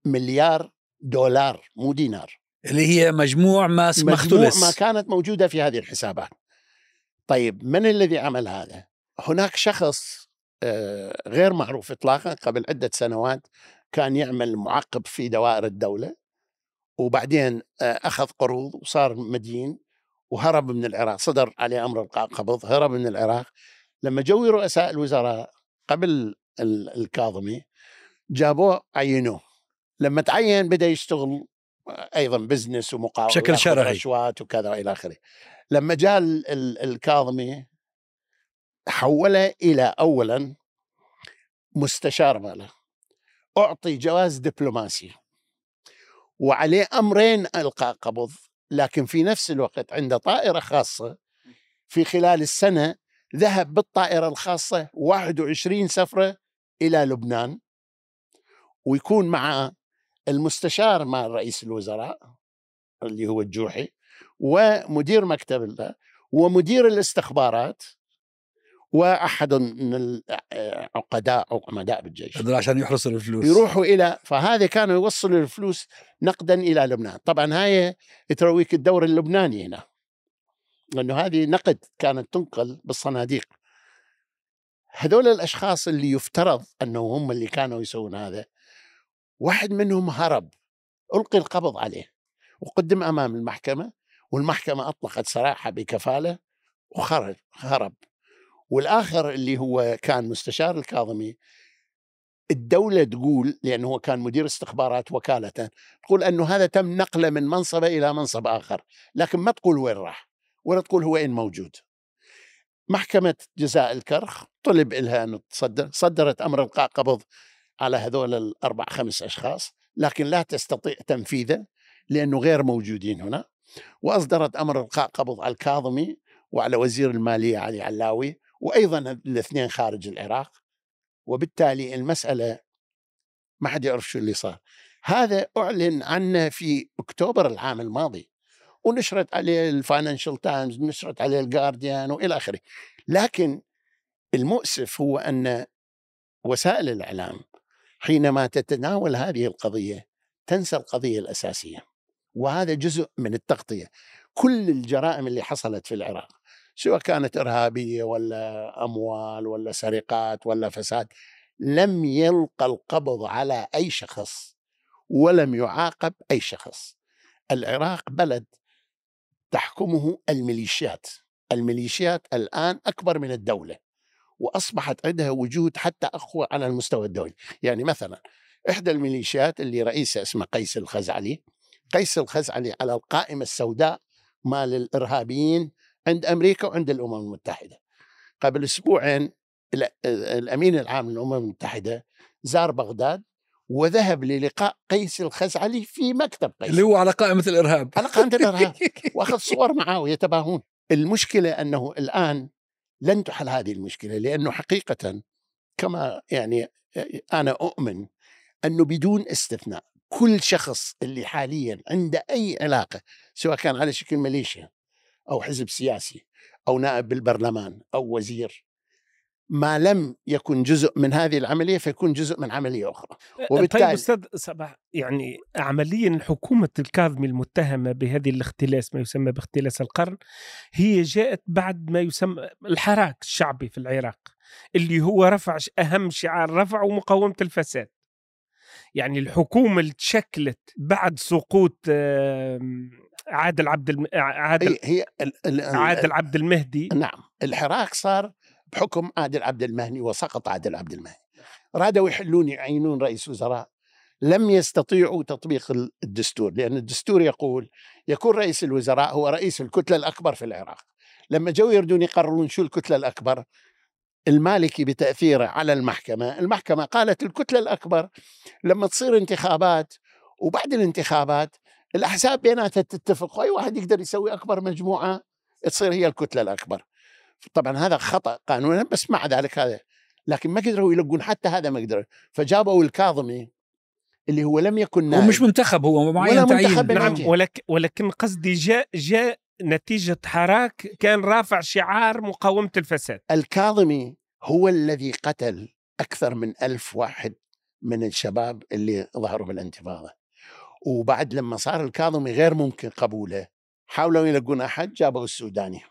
مليار 0.06 0.72
دولار 1.02 1.70
مو 1.76 1.94
دينار. 1.94 2.40
اللي 2.66 2.88
هي 2.88 3.12
مجموع 3.12 3.68
ما 3.68 3.90
مجموع 3.90 4.14
مختلس 4.14 4.64
ما 4.64 4.72
كانت 4.72 5.10
موجودة 5.10 5.48
في 5.48 5.62
هذه 5.62 5.80
الحسابات. 5.80 6.30
طيب 7.28 7.64
من 7.64 7.86
الذي 7.86 8.18
عمل 8.18 8.48
هذا؟ 8.48 8.86
هناك 9.20 9.56
شخص 9.56 10.30
آه، 10.64 11.22
غير 11.28 11.54
معروف 11.54 11.92
اطلاقا 11.92 12.34
قبل 12.34 12.66
عدة 12.70 12.90
سنوات 12.94 13.48
كان 13.92 14.16
يعمل 14.16 14.56
معقب 14.56 15.08
في 15.08 15.30
دوائر 15.30 15.66
الدولة. 15.66 16.16
وبعدين 17.00 17.62
آه، 17.82 18.00
أخذ 18.04 18.26
قروض 18.40 18.76
وصار 18.76 19.16
مدين 19.16 19.80
وهرب 20.32 20.72
من 20.72 20.86
العراق 20.86 21.20
صدر 21.20 21.54
عليه 21.60 21.86
أمر 21.86 22.02
القاء 22.02 22.26
قبض 22.26 22.66
هرب 22.66 22.92
من 22.92 23.08
العراق. 23.08 23.46
لما 24.04 24.22
جو 24.22 24.46
رؤساء 24.46 24.90
الوزراء 24.90 25.52
قبل 25.88 26.36
ال- 26.60 26.98
الكاظمي 26.98 27.62
جابوه 28.30 28.82
عينوه. 28.96 29.42
لما 30.00 30.22
تعين 30.22 30.70
بدأ 30.70 30.88
يشتغل 30.88 31.46
أيضا 32.16 32.38
business 32.38 32.94
ومقاولة 32.94 33.30
بشكل 33.30 33.58
شرعي. 33.58 33.92
رشوات 33.92 34.42
وكذا 34.42 34.70
والى 34.70 34.92
آخره. 34.92 35.16
لما 35.72 35.94
جاء 35.94 36.18
ال- 36.18 36.48
ال- 36.48 36.80
الكاظمي 36.80 37.66
حوله 38.88 39.54
إلى 39.62 39.94
اولا 40.00 40.56
مستشار 41.76 42.40
ماله. 42.40 42.70
أعطي 43.58 43.98
جواز 43.98 44.38
دبلوماسي. 44.38 45.12
وعليه 46.40 46.88
أمرين 47.00 47.48
القاء 47.56 47.94
قبض 48.02 48.32
لكن 48.72 49.06
في 49.06 49.24
نفس 49.24 49.52
الوقت 49.52 49.94
عنده 49.94 50.18
طائرة 50.18 50.60
خاصة. 50.60 51.18
في 51.88 52.04
خلال 52.06 52.42
السنة 52.42 52.96
ذهب 53.36 53.74
بالطائرة 53.74 54.28
الخاصة 54.28 54.90
21 54.94 55.88
سفرة 55.88 56.38
إلى 56.82 56.98
لبنان 57.06 57.60
ويكون 58.86 59.28
مع 59.28 59.72
المستشار 60.28 61.06
مع 61.06 61.28
رئيس 61.28 61.64
الوزراء 61.64 62.20
اللي 63.04 63.28
هو 63.28 63.42
الجوحي 63.42 63.88
ومدير 64.40 65.26
مكتب 65.26 65.64
ال- 65.64 65.94
ومدير 66.32 66.88
الاستخبارات. 66.88 67.84
وأحد 68.92 69.54
من 69.54 70.22
العقداء 70.54 71.52
أو 71.52 71.66
عمداء 71.68 72.02
بالجيش. 72.02 72.38
هذول 72.38 72.54
عشان 72.54 72.78
يحرسوا 72.78 73.12
الفلوس. 73.12 73.46
يروحوا 73.46 73.86
إلى 73.86 74.20
فهذا 74.24 74.66
كانوا 74.66 74.96
يوصلوا 74.96 75.40
الفلوس 75.40 75.88
نقدا 76.22 76.54
إلى 76.54 76.82
لبنان. 76.82 77.18
طبعا 77.26 77.54
هاي 77.54 77.96
ترويك 78.38 78.74
الدور 78.74 79.04
اللبناني 79.04 79.66
هنا. 79.66 79.84
لأنه 80.94 81.16
هذه 81.16 81.46
نقد 81.46 81.86
كانت 82.00 82.34
تنقل 82.34 82.80
بالصناديق. 82.84 83.46
هذول 84.92 85.28
الأشخاص 85.28 85.88
اللي 85.88 86.12
يفترض 86.12 86.66
أنه 86.82 87.00
هم 87.00 87.32
اللي 87.32 87.48
كانوا 87.48 87.82
يسوون 87.82 88.16
هذا 88.16 88.46
واحد 89.40 89.74
منهم 89.74 90.10
هرب. 90.10 90.50
ألقي 91.16 91.38
القبض 91.38 91.78
عليه. 91.78 92.12
وقدم 92.62 93.04
أمام 93.04 93.36
المحكمة 93.36 93.92
والمحكمة 94.32 94.90
أطلقت 94.90 95.28
سراحة 95.28 95.70
بكفالة 95.70 96.38
وخرج 96.90 97.36
هرب. 97.54 97.94
والآخر 98.70 99.30
اللي 99.30 99.58
هو 99.58 99.98
كان 100.02 100.30
مستشار 100.30 100.78
الكاظمي 100.78 101.36
الدولة 102.52 103.04
تقول 103.04 103.60
لأنه 103.64 103.88
هو 103.88 104.00
كان 104.00 104.20
مدير 104.20 104.46
استخبارات 104.46 105.12
وكالة 105.12 105.70
تقول 106.04 106.24
أنه 106.24 106.46
هذا 106.46 106.66
تم 106.66 106.98
نقله 106.98 107.30
من 107.30 107.44
منصب 107.44 107.84
إلى 107.84 108.14
منصب 108.14 108.48
آخر 108.48 108.82
لكن 109.16 109.40
ما 109.40 109.52
تقول 109.52 109.78
وين 109.78 109.98
راح 109.98 110.30
ولا 110.66 110.82
تقول 110.82 111.04
هو 111.04 111.14
وين 111.14 111.32
موجود. 111.32 111.76
محكمة 112.90 113.36
جزاء 113.58 113.92
الكرخ 113.92 114.44
طلب 114.64 114.94
إلها 114.94 115.24
أن 115.24 115.40
تصدر 115.50 115.90
صدرت 115.94 116.42
أمر 116.42 116.64
إلقاء 116.64 116.88
قبض 116.88 117.22
على 117.80 117.98
هذول 117.98 118.34
الأربع 118.34 118.86
خمس 118.90 119.24
أشخاص 119.24 119.74
لكن 119.98 120.26
لا 120.26 120.42
تستطيع 120.42 120.96
تنفيذه 121.08 121.66
لأنه 122.10 122.40
غير 122.40 122.64
موجودين 122.64 123.22
هنا 123.22 123.46
وأصدرت 124.02 124.56
أمر 124.56 124.82
إلقاء 124.82 125.08
قبض 125.08 125.42
على 125.42 125.52
الكاظمي 125.52 126.18
وعلى 126.52 126.78
وزير 126.78 127.12
المالية 127.12 127.58
علي 127.58 127.82
علاوي 127.82 128.40
وأيضا 128.60 128.98
الاثنين 129.26 129.70
خارج 129.70 130.08
العراق 130.08 130.52
وبالتالي 131.26 131.96
المسألة 131.96 132.60
ما 133.60 133.70
حد 133.70 133.86
يعرف 133.86 134.10
شو 134.10 134.20
اللي 134.20 134.34
صار. 134.34 134.58
هذا 135.04 135.48
أعلن 135.58 136.04
عنه 136.04 136.50
في 136.50 136.90
أكتوبر 137.00 137.48
العام 137.48 137.82
الماضي 137.82 138.30
ونشرت 138.84 139.36
عليه 139.36 139.70
ال 139.70 139.76
Financial 139.76 140.38
Times 140.38 140.80
نشرت 140.80 141.22
عليه 141.22 141.40
ال 141.40 141.48
Guardian 141.48 142.12
وإلى 142.12 142.38
آخره. 142.38 142.60
لكن 143.08 143.62
المؤسف 144.34 145.02
هو 145.02 145.18
أن 145.18 145.66
وسائل 146.44 146.90
الإعلام 146.90 147.40
حينما 148.00 148.48
تتناول 148.48 149.16
هذه 149.16 149.46
القضية 149.46 150.08
تنسى 150.48 150.76
القضية 150.76 151.20
الأساسية 151.20 151.86
وهذا 152.34 152.74
جزء 152.74 153.10
من 153.18 153.34
التغطية. 153.34 153.92
كل 154.34 154.70
الجرائم 154.70 155.28
اللي 155.28 155.42
حصلت 155.42 155.88
في 155.88 155.96
العراق 155.96 156.39
سواء 156.82 157.00
كانت 157.00 157.38
إرهابية 157.38 158.04
ولا 158.04 158.74
أموال 158.86 159.48
ولا 159.48 159.72
سرقات 159.72 160.48
ولا 160.48 160.70
فساد؟ 160.70 161.08
لم 161.60 162.06
يلقى 162.06 162.66
القبض 162.66 163.24
على 163.24 163.68
أي 163.76 163.90
شخص 163.90 164.56
ولم 165.10 165.56
يعاقب 165.56 166.14
أي 166.32 166.40
شخص. 166.40 166.98
العراق 167.52 168.10
بلد 168.10 168.46
تحكمه 169.52 170.20
الميليشيات. 170.30 171.08
الميليشيات 171.52 172.28
الآن 172.34 172.80
أكبر 172.86 173.20
من 173.20 173.32
الدولة 173.32 173.78
وأصبحت 174.40 175.06
عندها 175.06 175.30
وجود 175.30 175.78
حتى 175.78 176.08
أقوى 176.08 176.48
على 176.52 176.68
المستوى 176.68 177.06
الدولي. 177.06 177.34
يعني 177.64 177.84
مثلا 177.84 178.22
إحدى 178.70 178.92
الميليشيات 178.92 179.62
اللي 179.62 179.84
رئيسها 179.84 180.22
اسمه 180.22 180.46
قيس 180.46 180.78
الخزعلي 180.78 181.44
قيس 181.94 182.18
الخزعلي 182.18 182.76
على 182.82 182.94
القائمة 182.94 183.42
السوداء 183.42 184.02
مال 184.46 184.74
الإرهابيين 184.74 185.72
عند 186.08 186.26
أمريكا 186.26 186.68
وعند 186.68 186.90
الأمم 186.90 187.16
المتحدة. 187.16 187.80
قبل 188.42 188.64
أسبوعين 188.64 189.32
الأمين 190.06 190.80
العام 190.80 191.10
للأمم 191.10 191.34
المتحدة 191.34 192.06
زار 192.44 192.72
بغداد 192.72 193.24
وذهب 193.70 194.24
للقاء 194.24 194.78
قيس 194.90 195.22
الخزعلي 195.22 195.86
في 195.86 196.14
مكتب 196.14 196.52
قيس 196.62 196.70
اللي 196.70 196.82
هو 196.82 196.96
على 196.96 197.12
قائمة 197.12 197.44
الإرهاب. 197.48 197.90
على 197.98 198.08
قائمة 198.08 198.36
الإرهاب 198.36 198.74
وأخذ 199.16 199.38
صور 199.38 199.74
معه 199.74 200.00
ويتباهون. 200.00 200.62
المشكلة 200.92 201.50
أنه 201.50 201.94
الآن 201.98 202.50
لن 203.02 203.24
تحل 203.24 203.50
هذه 203.50 203.72
المشكلة 203.72 204.18
لأنه 204.18 204.52
حقيقة 204.52 205.22
كما 205.78 206.22
يعني 206.32 206.68
أنا 207.34 207.52
أؤمن 207.52 208.08
أنه 208.66 208.86
بدون 208.86 209.26
استثناء 209.28 209.84
كل 210.10 210.42
شخص 210.42 210.96
اللي 211.04 211.26
حاليا 211.26 211.82
عنده 211.88 212.26
أي 212.30 212.58
علاقة 212.62 213.02
سواء 213.34 213.58
كان 213.58 213.76
على 213.76 213.94
شكل 213.94 214.18
ميليشيا 214.18 214.70
أو 215.32 215.42
حزب 215.42 215.70
سياسي 215.70 216.26
أو 216.68 216.80
نائب 216.80 217.08
بالبرلمان 217.08 217.82
أو 217.94 218.16
وزير. 218.18 218.66
ما 219.52 219.80
لم 219.80 220.16
يكن 220.28 220.64
جزء 220.64 220.92
من 220.96 221.14
هذه 221.14 221.38
العملية 221.38 221.78
فيكون 221.78 222.14
جزء 222.14 222.40
من 222.42 222.52
عملية 222.52 222.90
أخرى. 222.90 223.18
طيب 223.38 223.48
وبالتالي 223.52 223.86
طيب 223.86 223.94
أستاذ 223.94 224.24
صباح 224.36 224.76
يعني 224.94 225.38
عمليا 225.56 226.20
حكومة 226.22 226.70
الكاظمي 226.80 227.28
المتهمة 227.28 227.92
بهذه 227.92 228.30
الاختلاس 228.30 228.96
ما 228.96 229.02
يسمى 229.02 229.32
باختلاس 229.32 229.82
القرن 229.82 230.18
هي 230.74 231.02
جاءت 231.02 231.44
بعد 231.48 231.92
ما 231.92 232.02
يسمى 232.02 232.50
الحراك 232.66 233.18
الشعبي 233.22 233.70
في 233.70 233.78
العراق 233.78 234.20
اللي 234.76 235.02
هو 235.02 235.26
رفع 235.26 235.58
أهم 235.80 236.10
شعار 236.10 236.50
رفع 236.50 236.82
ومقاومه 236.82 237.36
الفساد. 237.42 237.88
يعني 238.96 239.20
الحكومة 239.20 239.80
اللي 239.80 239.94
تشكلت 239.94 240.60
بعد 240.78 241.20
سقوط 241.20 241.78
عادل 243.30 243.68
عبد 243.68 243.90
الم... 243.90 244.06
عادل 244.14 244.78
هي 244.84 245.06
عادل 245.60 246.12
عبد 246.12 246.36
المهدي. 246.36 246.90
نعم 246.94 247.24
الحراك 247.44 247.94
صار 247.94 248.32
بحكم 248.68 249.10
عادل 249.18 249.44
عبد 249.44 249.64
المهني 249.64 250.02
وسقط 250.02 250.48
عادل 250.48 250.76
عبد 250.76 250.94
المهني. 250.94 251.16
رادوا 251.76 252.10
يحلون 252.10 252.50
يعينون 252.50 253.02
رئيس 253.02 253.28
وزراء 253.28 253.70
لم 254.22 254.50
يستطيعوا 254.50 255.24
تطبيق 255.24 255.72
الدستور 256.04 256.54
لأن 256.54 256.78
الدستور 256.78 257.22
يقول 257.22 257.70
يكون 258.08 258.36
رئيس 258.36 258.64
الوزراء 258.64 259.14
هو 259.14 259.28
رئيس 259.28 259.62
الكتلة 259.62 259.98
الأكبر 259.98 260.36
في 260.36 260.46
العراق. 260.46 260.82
لما 261.30 261.52
جو 261.52 261.72
يردون 261.72 262.02
يقررون 262.02 262.50
شو 262.50 262.62
الكتلة 262.62 262.96
الأكبر 262.96 263.44
المالكي 264.28 264.86
بتأثيره 264.86 265.46
على 265.46 265.74
المحكمة 265.74 266.40
المحكمة 266.40 266.86
قالت 266.86 267.24
الكتلة 267.24 267.60
الأكبر 267.60 268.10
لما 268.64 268.88
تصير 268.88 269.18
انتخابات 269.18 269.94
وبعد 270.40 270.74
الانتخابات 270.74 271.56
الأحزاب 271.96 272.42
بيناتها 272.42 272.82
تتفق 272.82 273.40
وأي 273.40 273.50
واحد 273.50 273.78
يقدر 273.78 274.00
يسوي 274.00 274.34
أكبر 274.34 274.62
مجموعة 274.62 275.22
تصير 275.64 275.94
هي 275.94 276.08
الكتلة 276.08 276.42
الأكبر. 276.42 276.84
طبعا 277.54 277.78
هذا 277.78 277.98
خطأ 277.98 278.40
قانونا 278.48 278.84
بس 278.92 279.10
مع 279.10 279.26
ذلك 279.26 279.60
هذا 279.60 279.80
لكن 280.28 280.50
ما 280.50 280.62
قدروا 280.62 280.94
يلقون 280.94 281.22
حتى 281.22 281.50
هذا 281.50 281.70
ما 281.70 281.80
قدروا. 281.80 282.04
فجابوا 282.32 282.84
الكاظمي 282.84 283.52
اللي 284.30 284.44
هو 284.44 284.60
لم 284.60 284.78
يكن 284.78 285.10
نائب 285.10 285.24
هو 285.24 285.30
مش 285.30 285.42
منتخب 285.42 285.86
هو 285.86 286.12
معين 286.12 286.48
تعيين. 286.48 286.88
نعم 286.88 287.26
ولكن 287.26 287.62
ولكن 287.68 288.12
قصدي 288.12 288.54
جاء 288.54 288.88
جاء 288.96 289.40
نتيجة 289.62 290.20
حراك 290.26 290.96
كان 291.00 291.22
رافع 291.22 291.60
شعار 291.60 292.22
مقاومة 292.22 292.72
الفساد. 292.78 293.20
الكاظمي 293.32 294.18
هو 294.44 294.68
الذي 294.68 295.12
قتل 295.12 295.74
أكثر 296.00 296.36
من 296.36 296.54
ألف 296.62 296.96
واحد 296.96 297.36
من 297.82 298.04
الشباب 298.04 298.64
اللي 298.72 299.08
ظهروا 299.18 299.48
بالانتفاضة. 299.48 300.19
وبعد 300.82 301.34
لما 301.34 301.58
صار 301.58 301.84
الكاظمي 301.84 302.32
غير 302.32 302.54
ممكن 302.54 302.90
قبوله 302.90 303.48
حاولوا 303.88 304.28
يلقون 304.28 304.62
أحد 304.62 304.94
جابوا 304.94 305.24
السوداني. 305.24 305.82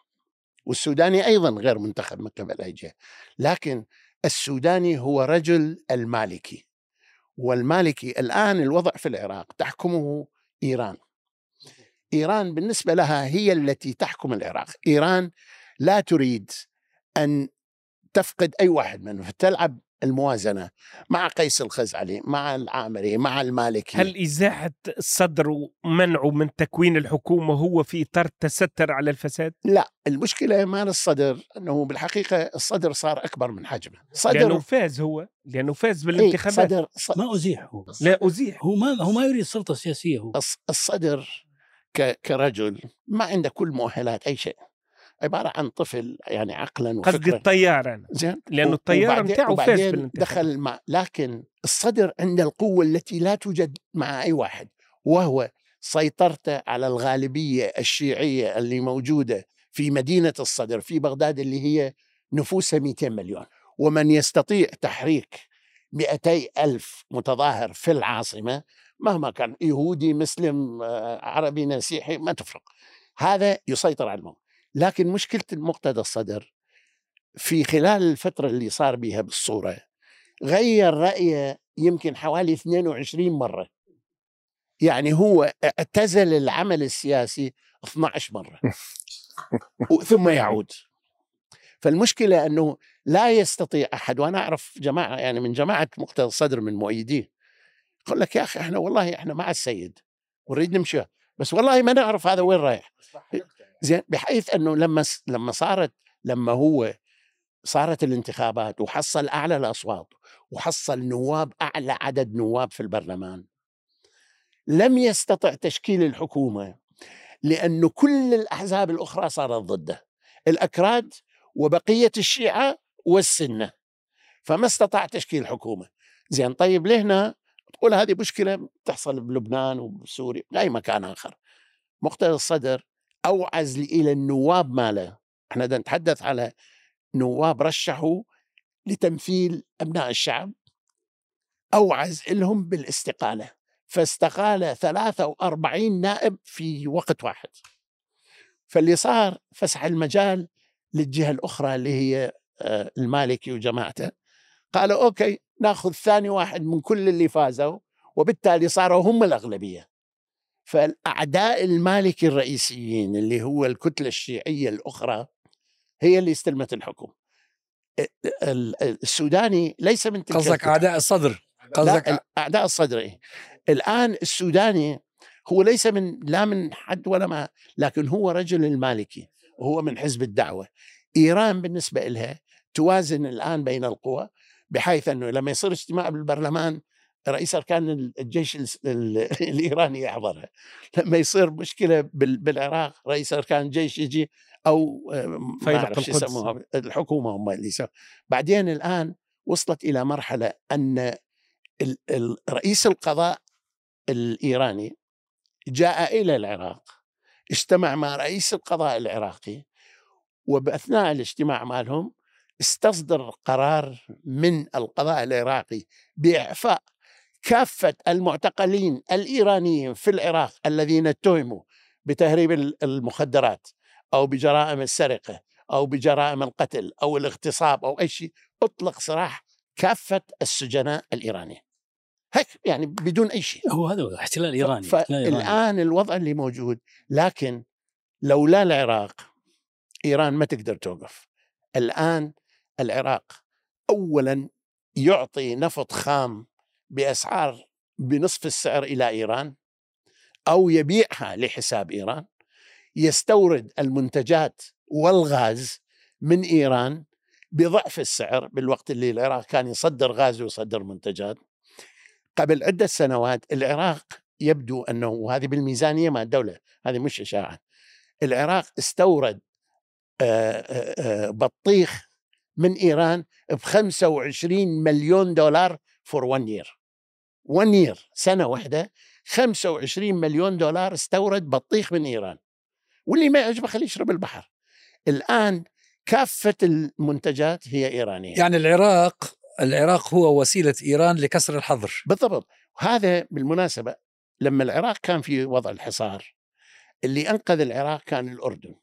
والسوداني 0.67 1.27
أيضا 1.27 1.51
غير 1.51 1.79
منتخب 1.79 2.21
من 2.21 2.29
قبل 2.29 2.63
أي 2.63 2.73
جهة. 2.73 2.93
لكن 3.39 3.85
السوداني 4.25 4.99
هو 4.99 5.23
رجل 5.23 5.85
المالكي. 5.91 6.67
والمالكي 7.37 8.11
الآن 8.11 8.63
الوضع 8.63 8.91
في 8.91 9.09
العراق 9.09 9.53
تحكمه 9.53 10.27
إيران. 10.63 10.97
إيران 12.13 12.55
بالنسبة 12.55 12.95
لها 12.95 13.27
هي 13.27 13.53
التي 13.53 13.95
تحكم 13.95 14.33
العراق. 14.33 14.69
إيران 14.87 15.31
لا 15.79 16.01
تريد 16.01 16.51
أن 17.17 17.49
تفقد 18.15 18.55
أي 18.61 18.69
واحد 18.69 19.03
منهم 19.03 19.23
فتلعب 19.23 19.79
الموازنة 20.03 20.71
مع 21.11 21.29
قيس 21.29 21.63
الخزعلي 21.63 22.21
مع 22.25 22.55
العامري 22.55 23.17
مع 23.17 23.41
المالكي. 23.41 23.99
هل 23.99 24.23
إزاحة 24.23 24.71
الصدر 24.99 25.47
ومنعه 25.85 26.31
من 26.31 26.55
تكوين 26.57 26.97
الحكومة 26.97 27.55
هو 27.55 27.83
في 27.83 28.03
اطار 28.03 28.29
تستر 28.41 28.93
على 28.93 29.11
الفساد؟ 29.11 29.53
لا 29.65 29.91
المشكلة 30.07 30.65
مال 30.65 30.89
الصدر 30.89 31.39
إنه 31.57 31.85
بالحقيقة 31.85 32.37
الصدر 32.37 32.93
صار 32.93 33.25
أكبر 33.25 33.51
من 33.51 33.67
حجمه. 33.67 33.99
صدر 34.13 34.39
لأنه 34.39 34.59
فاز 34.59 35.01
هو 35.01 35.29
لأنه 35.45 35.73
فاز 35.73 36.05
بالانتخابات. 36.05 36.71
صدر, 36.71 36.87
صدر 36.93 37.25
ما 37.25 37.35
أزيح 37.35 37.69
هو. 37.75 37.85
لا 38.01 38.19
أزيح. 38.23 38.65
هو 38.65 38.75
ما 38.75 39.03
هو 39.03 39.13
ما 39.13 39.25
يريد 39.25 39.41
السلطه 39.41 39.73
السياسيه 39.73 40.19
هو. 40.19 40.33
الصدر 40.71 41.47
كرجل 42.27 42.81
ما 43.09 43.25
عنده 43.25 43.49
كل 43.49 43.69
مؤهلات 43.69 44.27
أي 44.27 44.37
شيء. 44.37 44.57
عبارة 45.23 45.53
عن 45.57 45.69
طفل 45.69 46.19
يعني 46.27 46.55
عقلا 46.55 46.99
وفكرا. 46.99 47.13
قصدي 47.13 47.31
الطيار 47.31 47.95
أنا. 47.95 48.07
زين؟ 48.11 48.43
لأنه 48.51 48.73
الطيار 48.73 49.23
بتاعه 49.23 49.55
فاز 49.57 49.81
بالانتخاب 49.81 50.11
دخل 50.15 50.59
مع 50.59 50.81
لكن 50.89 51.45
الصدر 51.65 52.13
عنده 52.21 52.43
القوة 52.43 52.85
التي 52.85 53.19
لا 53.19 53.35
توجد 53.35 53.79
مع 53.95 54.23
أي 54.23 54.33
واحد 54.33 54.69
وهو 55.05 55.51
سيطرته 55.81 56.63
على 56.67 56.87
الغالبية 56.87 57.73
الشيعية 57.79 58.59
اللي 58.59 58.81
موجودة 58.81 59.49
في 59.73 59.91
مدينة 59.91 60.33
الصدر 60.41 60.81
في 60.81 60.99
بغداد 60.99 61.39
اللي 61.39 61.61
هي 61.61 61.95
نفوسها 62.33 62.79
200 62.79 63.09
مليون. 63.09 63.45
ومن 63.79 64.11
يستطيع 64.11 64.67
تحريك 64.81 65.41
200 65.93 66.41
ألف 66.59 67.05
متظاهر 67.11 67.73
في 67.73 67.91
العاصمة 67.91 68.63
مهما 69.01 69.31
كان 69.31 69.57
يهودي 69.61 70.15
مسلم 70.15 70.83
آه، 70.83 71.25
عربي 71.25 71.67
مسيحي 71.67 72.19
ما 72.19 72.33
تفرق. 72.33 72.63
هذا 73.19 73.59
يسيطر 73.69 74.09
على 74.09 74.19
الموت 74.19 74.37
لكن 74.75 75.07
مشكلة 75.07 75.45
المقتدى 75.53 76.01
الصدر 76.01 76.53
في 77.37 77.65
خلال 77.65 78.03
الفترة 78.03 78.49
اللي 78.49 78.71
صار 78.71 78.97
بها 78.97 79.21
بالصورة 79.21 79.79
غير 80.43 80.95
رأيه 80.95 81.59
يمكن 81.79 82.17
حوالي 82.17 82.53
22 82.53 83.31
مرة. 83.31 83.69
يعني 84.81 85.13
هو 85.13 85.53
اعتزل 85.65 86.35
العمل 86.35 86.83
السياسي 86.83 87.55
12 87.85 88.35
مرة. 88.35 88.61
ثم 90.05 90.29
يعود. 90.29 90.73
فالمشكلة 91.81 92.47
أنه 92.47 92.77
لا 93.07 93.33
يستطيع 93.33 93.89
أحد 93.95 94.21
وأنا 94.21 94.39
أعرف 94.39 94.73
جماعة 94.77 95.17
يعني 95.17 95.41
من 95.41 95.53
جماعة 95.53 95.89
مقتدى 95.99 96.27
الصدر 96.27 96.61
من 96.61 96.75
مؤيديه 96.75 97.31
يقول 98.07 98.21
لك 98.21 98.37
يا 98.37 98.43
أخي 98.43 98.61
إحنا 98.61 98.79
والله 98.79 99.15
إحنا 99.15 99.35
مع 99.35 99.51
السيد 99.51 99.99
ونريد 100.47 100.77
نمشي. 100.77 101.03
بس 101.39 101.55
والله 101.55 101.83
ما 101.83 101.93
نعرف 101.93 102.27
هذا 102.27 102.43
وين 102.43 102.59
رايح. 102.59 102.93
زين 103.83 104.03
بحيث 104.09 104.55
أنه 104.55 104.77
لما 104.77 105.05
لما 105.27 105.53
صارت 105.53 105.93
لما 106.25 106.53
هو 106.53 106.95
صارت 107.65 108.05
الانتخابات 108.05 108.81
وحصل 108.81 109.29
أعلى 109.29 109.57
الأصوات 109.57 110.09
وحصل 110.51 110.99
نواب 110.99 111.53
أعلى 111.63 111.99
عدد 112.01 112.35
نواب 112.35 112.73
في 112.73 112.81
البرلمان 112.81 113.45
لم 114.67 114.99
يستطع 114.99 115.55
تشكيل 115.55 116.03
الحكومة 116.03 116.75
لأن 117.43 117.89
كل 117.89 118.35
الأحزاب 118.35 118.91
الأخرى 118.91 119.29
صارت 119.29 119.63
ضده 119.63 120.07
الأكراد 120.49 121.15
وبقية 121.55 122.13
الشيعة 122.17 122.79
والسنة 123.05 123.71
فما 124.43 124.67
استطاع 124.67 125.07
تشكيل 125.07 125.47
حكومة. 125.47 125.89
زين 126.31 126.53
طيب 126.53 126.87
لهنا 126.87 127.35
تقول 127.73 127.95
هذه 127.95 128.15
مشكلة 128.19 128.69
تحصل 128.85 129.21
بلبنان 129.21 129.79
وبسوريا 129.79 130.43
بأي 130.51 130.69
مكان 130.69 131.05
آخر. 131.05 131.35
مقتدى 132.03 132.31
الصدر 132.31 132.87
أوعز 133.27 133.79
إلى 133.79 134.13
النواب 134.13 134.71
ماله. 134.71 135.19
إحنا 135.53 135.67
نتحدث 135.67 136.23
على 136.23 136.53
نواب 137.15 137.63
رشحوا 137.63 138.23
لتمثيل 138.87 139.65
أبناء 139.81 140.11
الشعب 140.11 140.53
أوعز 141.75 142.23
لهم 142.29 142.65
بالاستقالة. 142.65 143.51
فاستقال 143.87 144.77
43 144.77 146.01
نائب 146.01 146.37
في 146.45 146.89
وقت 146.89 147.25
واحد. 147.25 147.49
فاللي 148.67 148.97
صار 148.97 149.39
فسح 149.55 149.85
المجال 149.85 150.49
للجهة 150.95 151.31
الأخرى 151.31 151.75
اللي 151.75 151.91
هي 151.91 152.33
آه، 152.61 152.91
المالكي 152.99 153.53
وجماعته. 153.53 154.11
قالوا 154.73 155.05
أوكي 155.05 155.41
ناخذ 155.61 155.93
ثاني 155.93 156.29
واحد 156.29 156.63
من 156.63 156.81
كل 156.81 157.09
اللي 157.09 157.29
فازوا 157.29 157.79
وبالتالي 158.17 158.69
صاروا 158.69 159.03
هم 159.03 159.25
الأغلبية. 159.25 159.89
فالأعداء 160.69 161.65
المالكي 161.65 162.29
الرئيسيين 162.29 163.17
اللي 163.17 163.43
هو 163.43 163.67
الكتلة 163.67 164.09
الشيعية 164.09 164.69
الأخرى 164.69 165.27
هي 166.01 166.19
اللي 166.19 166.33
استلمت 166.33 166.73
الحكم. 166.73 167.13
السوداني 168.83 169.77
ليس 169.79 170.07
من 170.07 170.25
تلك 170.25 170.37
قصدك 170.37 170.65
أعداء 170.65 170.97
الصدر؟ 170.97 171.49
قصدك 171.75 172.25
اعداء 172.39 172.65
الصدر 172.65 172.99
إيه؟ 172.99 173.21
الآن 173.69 174.17
السوداني 174.23 175.03
هو 175.49 175.63
ليس 175.63 175.87
من 175.87 176.21
لا 176.23 176.45
من 176.45 176.75
حد 176.75 177.09
ولا 177.09 177.27
ما 177.27 177.49
لكن 177.79 178.09
هو 178.09 178.31
رجل 178.31 178.65
المالكي 178.65 179.29
وهو 179.59 179.83
من 179.83 179.99
حزب 179.99 180.23
الدعوة. 180.23 180.67
إيران 181.17 181.63
بالنسبة 181.63 182.09
لها 182.09 182.41
توازن 182.75 183.27
الآن 183.27 183.65
بين 183.65 183.85
القوى 183.85 184.29
بحيث 184.71 185.09
أنه 185.09 185.31
لما 185.31 185.51
يصير 185.51 185.73
اجتماع 185.73 186.09
بالبرلمان 186.09 186.81
رئيس 187.29 187.55
اركان 187.55 188.13
الجيش 188.19 188.57
الإيراني 189.41 190.01
يحضرها. 190.01 190.49
لما 190.97 191.17
يصير 191.17 191.51
مشكلة 191.51 192.11
بالعراق 192.13 193.09
رئيس 193.09 193.33
اركان 193.33 193.67
الجيش 193.67 193.99
يجي 193.99 194.31
أو 194.67 195.11
ما 195.63 195.77
أعرف 195.77 196.09
يسموها 196.09 196.65
الحكومة 196.75 197.31
هم 197.31 197.51
اللي 197.51 197.69
يسموها 197.69 197.91
بعدين 198.29 198.69
الآن 198.69 199.15
وصلت 199.47 199.85
إلى 199.85 200.05
مرحلة 200.05 200.53
أن 200.73 201.15
رئيس 202.51 202.87
القضاء 202.87 203.39
الإيراني 204.09 204.97
جاء 205.69 206.21
إلى 206.21 206.37
العراق 206.37 206.83
اجتمع 207.51 207.95
مع 207.95 208.17
رئيس 208.17 208.55
القضاء 208.55 208.97
العراقي 208.97 209.65
وبأثناء 210.47 211.13
الاجتماع 211.13 211.65
مالهم 211.65 212.13
استصدر 212.61 213.31
قرار 213.45 214.07
من 214.25 214.67
القضاء 214.75 215.23
العراقي 215.23 215.83
بإعفاء 216.17 216.83
كافة 217.43 217.95
المعتقلين 218.09 219.03
الإيرانيين 219.13 219.95
في 219.95 220.11
العراق 220.11 220.53
الذين 220.67 221.07
اتهموا 221.07 221.63
بتهريب 222.05 222.51
المخدرات 222.83 223.69
أو 224.15 224.27
بجرائم 224.27 224.81
السرقة 224.81 225.41
أو 225.73 225.87
بجرائم 225.87 226.43
القتل 226.43 226.93
أو 227.03 227.17
الاغتصاب 227.17 227.85
أو 227.85 228.01
أي 228.01 228.09
شيء 228.09 228.33
اطلق 228.63 229.01
سراح 229.01 229.45
كافة 229.77 230.21
السجناء 230.43 231.05
الإيرانيين. 231.13 231.61
هيك 232.33 232.47
يعني 232.65 232.87
بدون 232.87 233.31
أي 233.31 233.43
شيء. 233.43 233.73
هو 233.73 233.87
هذا 233.87 234.15
احتلال 234.15 234.55
إيراني 234.55 234.87
فالآن 234.87 235.81
الوضع 235.81 236.17
اللي 236.17 236.35
موجود 236.35 236.79
لكن 237.11 237.65
لولا 238.23 238.63
العراق 238.63 239.21
إيران 240.05 240.35
ما 240.35 240.45
تقدر 240.45 240.77
توقف. 240.77 241.27
الآن 241.77 242.33
العراق 242.81 243.33
اولا 243.91 244.49
يعطي 244.97 245.57
نفط 245.57 245.93
خام 245.93 246.47
بأسعار 246.91 247.65
بنصف 247.99 248.47
السعر 248.47 248.83
إلى 248.83 249.09
إيران 249.09 249.55
أو 250.49 250.71
يبيعها 250.71 251.37
لحساب 251.37 251.91
إيران 251.91 252.25
يستورد 252.97 253.73
المنتجات 253.79 254.63
والغاز 254.87 255.81
من 256.21 256.43
إيران 256.43 257.05
بضعف 257.53 258.01
السعر 258.01 258.47
بالوقت 258.47 258.91
اللي 258.91 259.11
العراق 259.11 259.45
كان 259.45 259.67
يصدر 259.67 260.13
غاز 260.13 260.43
ويصدر 260.43 260.83
منتجات. 260.83 261.37
قبل 262.37 262.65
عدة 262.65 262.87
سنوات 262.87 263.53
العراق 263.53 264.05
يبدو 264.41 264.83
أنه 264.83 265.09
وهذه 265.09 265.47
بالميزانية 265.47 266.11
مع 266.11 266.23
الدولة 266.23 266.59
هذه 266.87 266.99
مش 266.99 267.21
إشاعة 267.21 267.59
العراق 268.23 268.65
استورد 268.79 269.41
بطيخ 271.31 272.09
من 272.57 272.73
إيران 272.73 273.25
ب 273.51 273.57
25 273.57 274.83
مليون 274.83 275.35
دولار 275.35 275.79
فور 276.03 276.25
1 276.25 276.49
يير 276.49 276.78
1 277.49 277.75
يير 277.75 278.11
سنة 278.15 278.47
واحدة 278.47 278.93
25 279.25 280.15
مليون 280.15 280.57
دولار 280.57 280.95
استورد 280.95 281.51
بطيخ 281.51 281.93
من 281.93 282.05
إيران. 282.05 282.37
واللي 283.07 283.29
ما 283.29 283.41
يعجبه 283.41 283.69
خليه 283.69 283.85
يشرب 283.85 284.11
البحر. 284.11 284.51
الآن 285.09 285.65
كافة 286.07 286.55
المنتجات 286.63 287.69
هي 287.69 287.89
إيرانية. 287.89 288.39
يعني 288.39 288.57
العراق 288.57 289.35
العراق 289.61 290.15
هو 290.15 290.41
وسيلة 290.41 290.75
إيران 290.83 291.17
لكسر 291.17 291.57
الحظر. 291.57 292.03
بالضبط. 292.07 292.47
هذا 292.79 293.27
بالمناسبة 293.31 293.95
لما 294.41 294.65
العراق 294.65 294.97
كان 295.03 295.21
في 295.21 295.45
وضع 295.45 295.71
الحصار 295.71 296.35
اللي 297.05 297.31
أنقذ 297.31 297.61
العراق 297.61 298.03
كان 298.07 298.29
الأردن. 298.29 298.75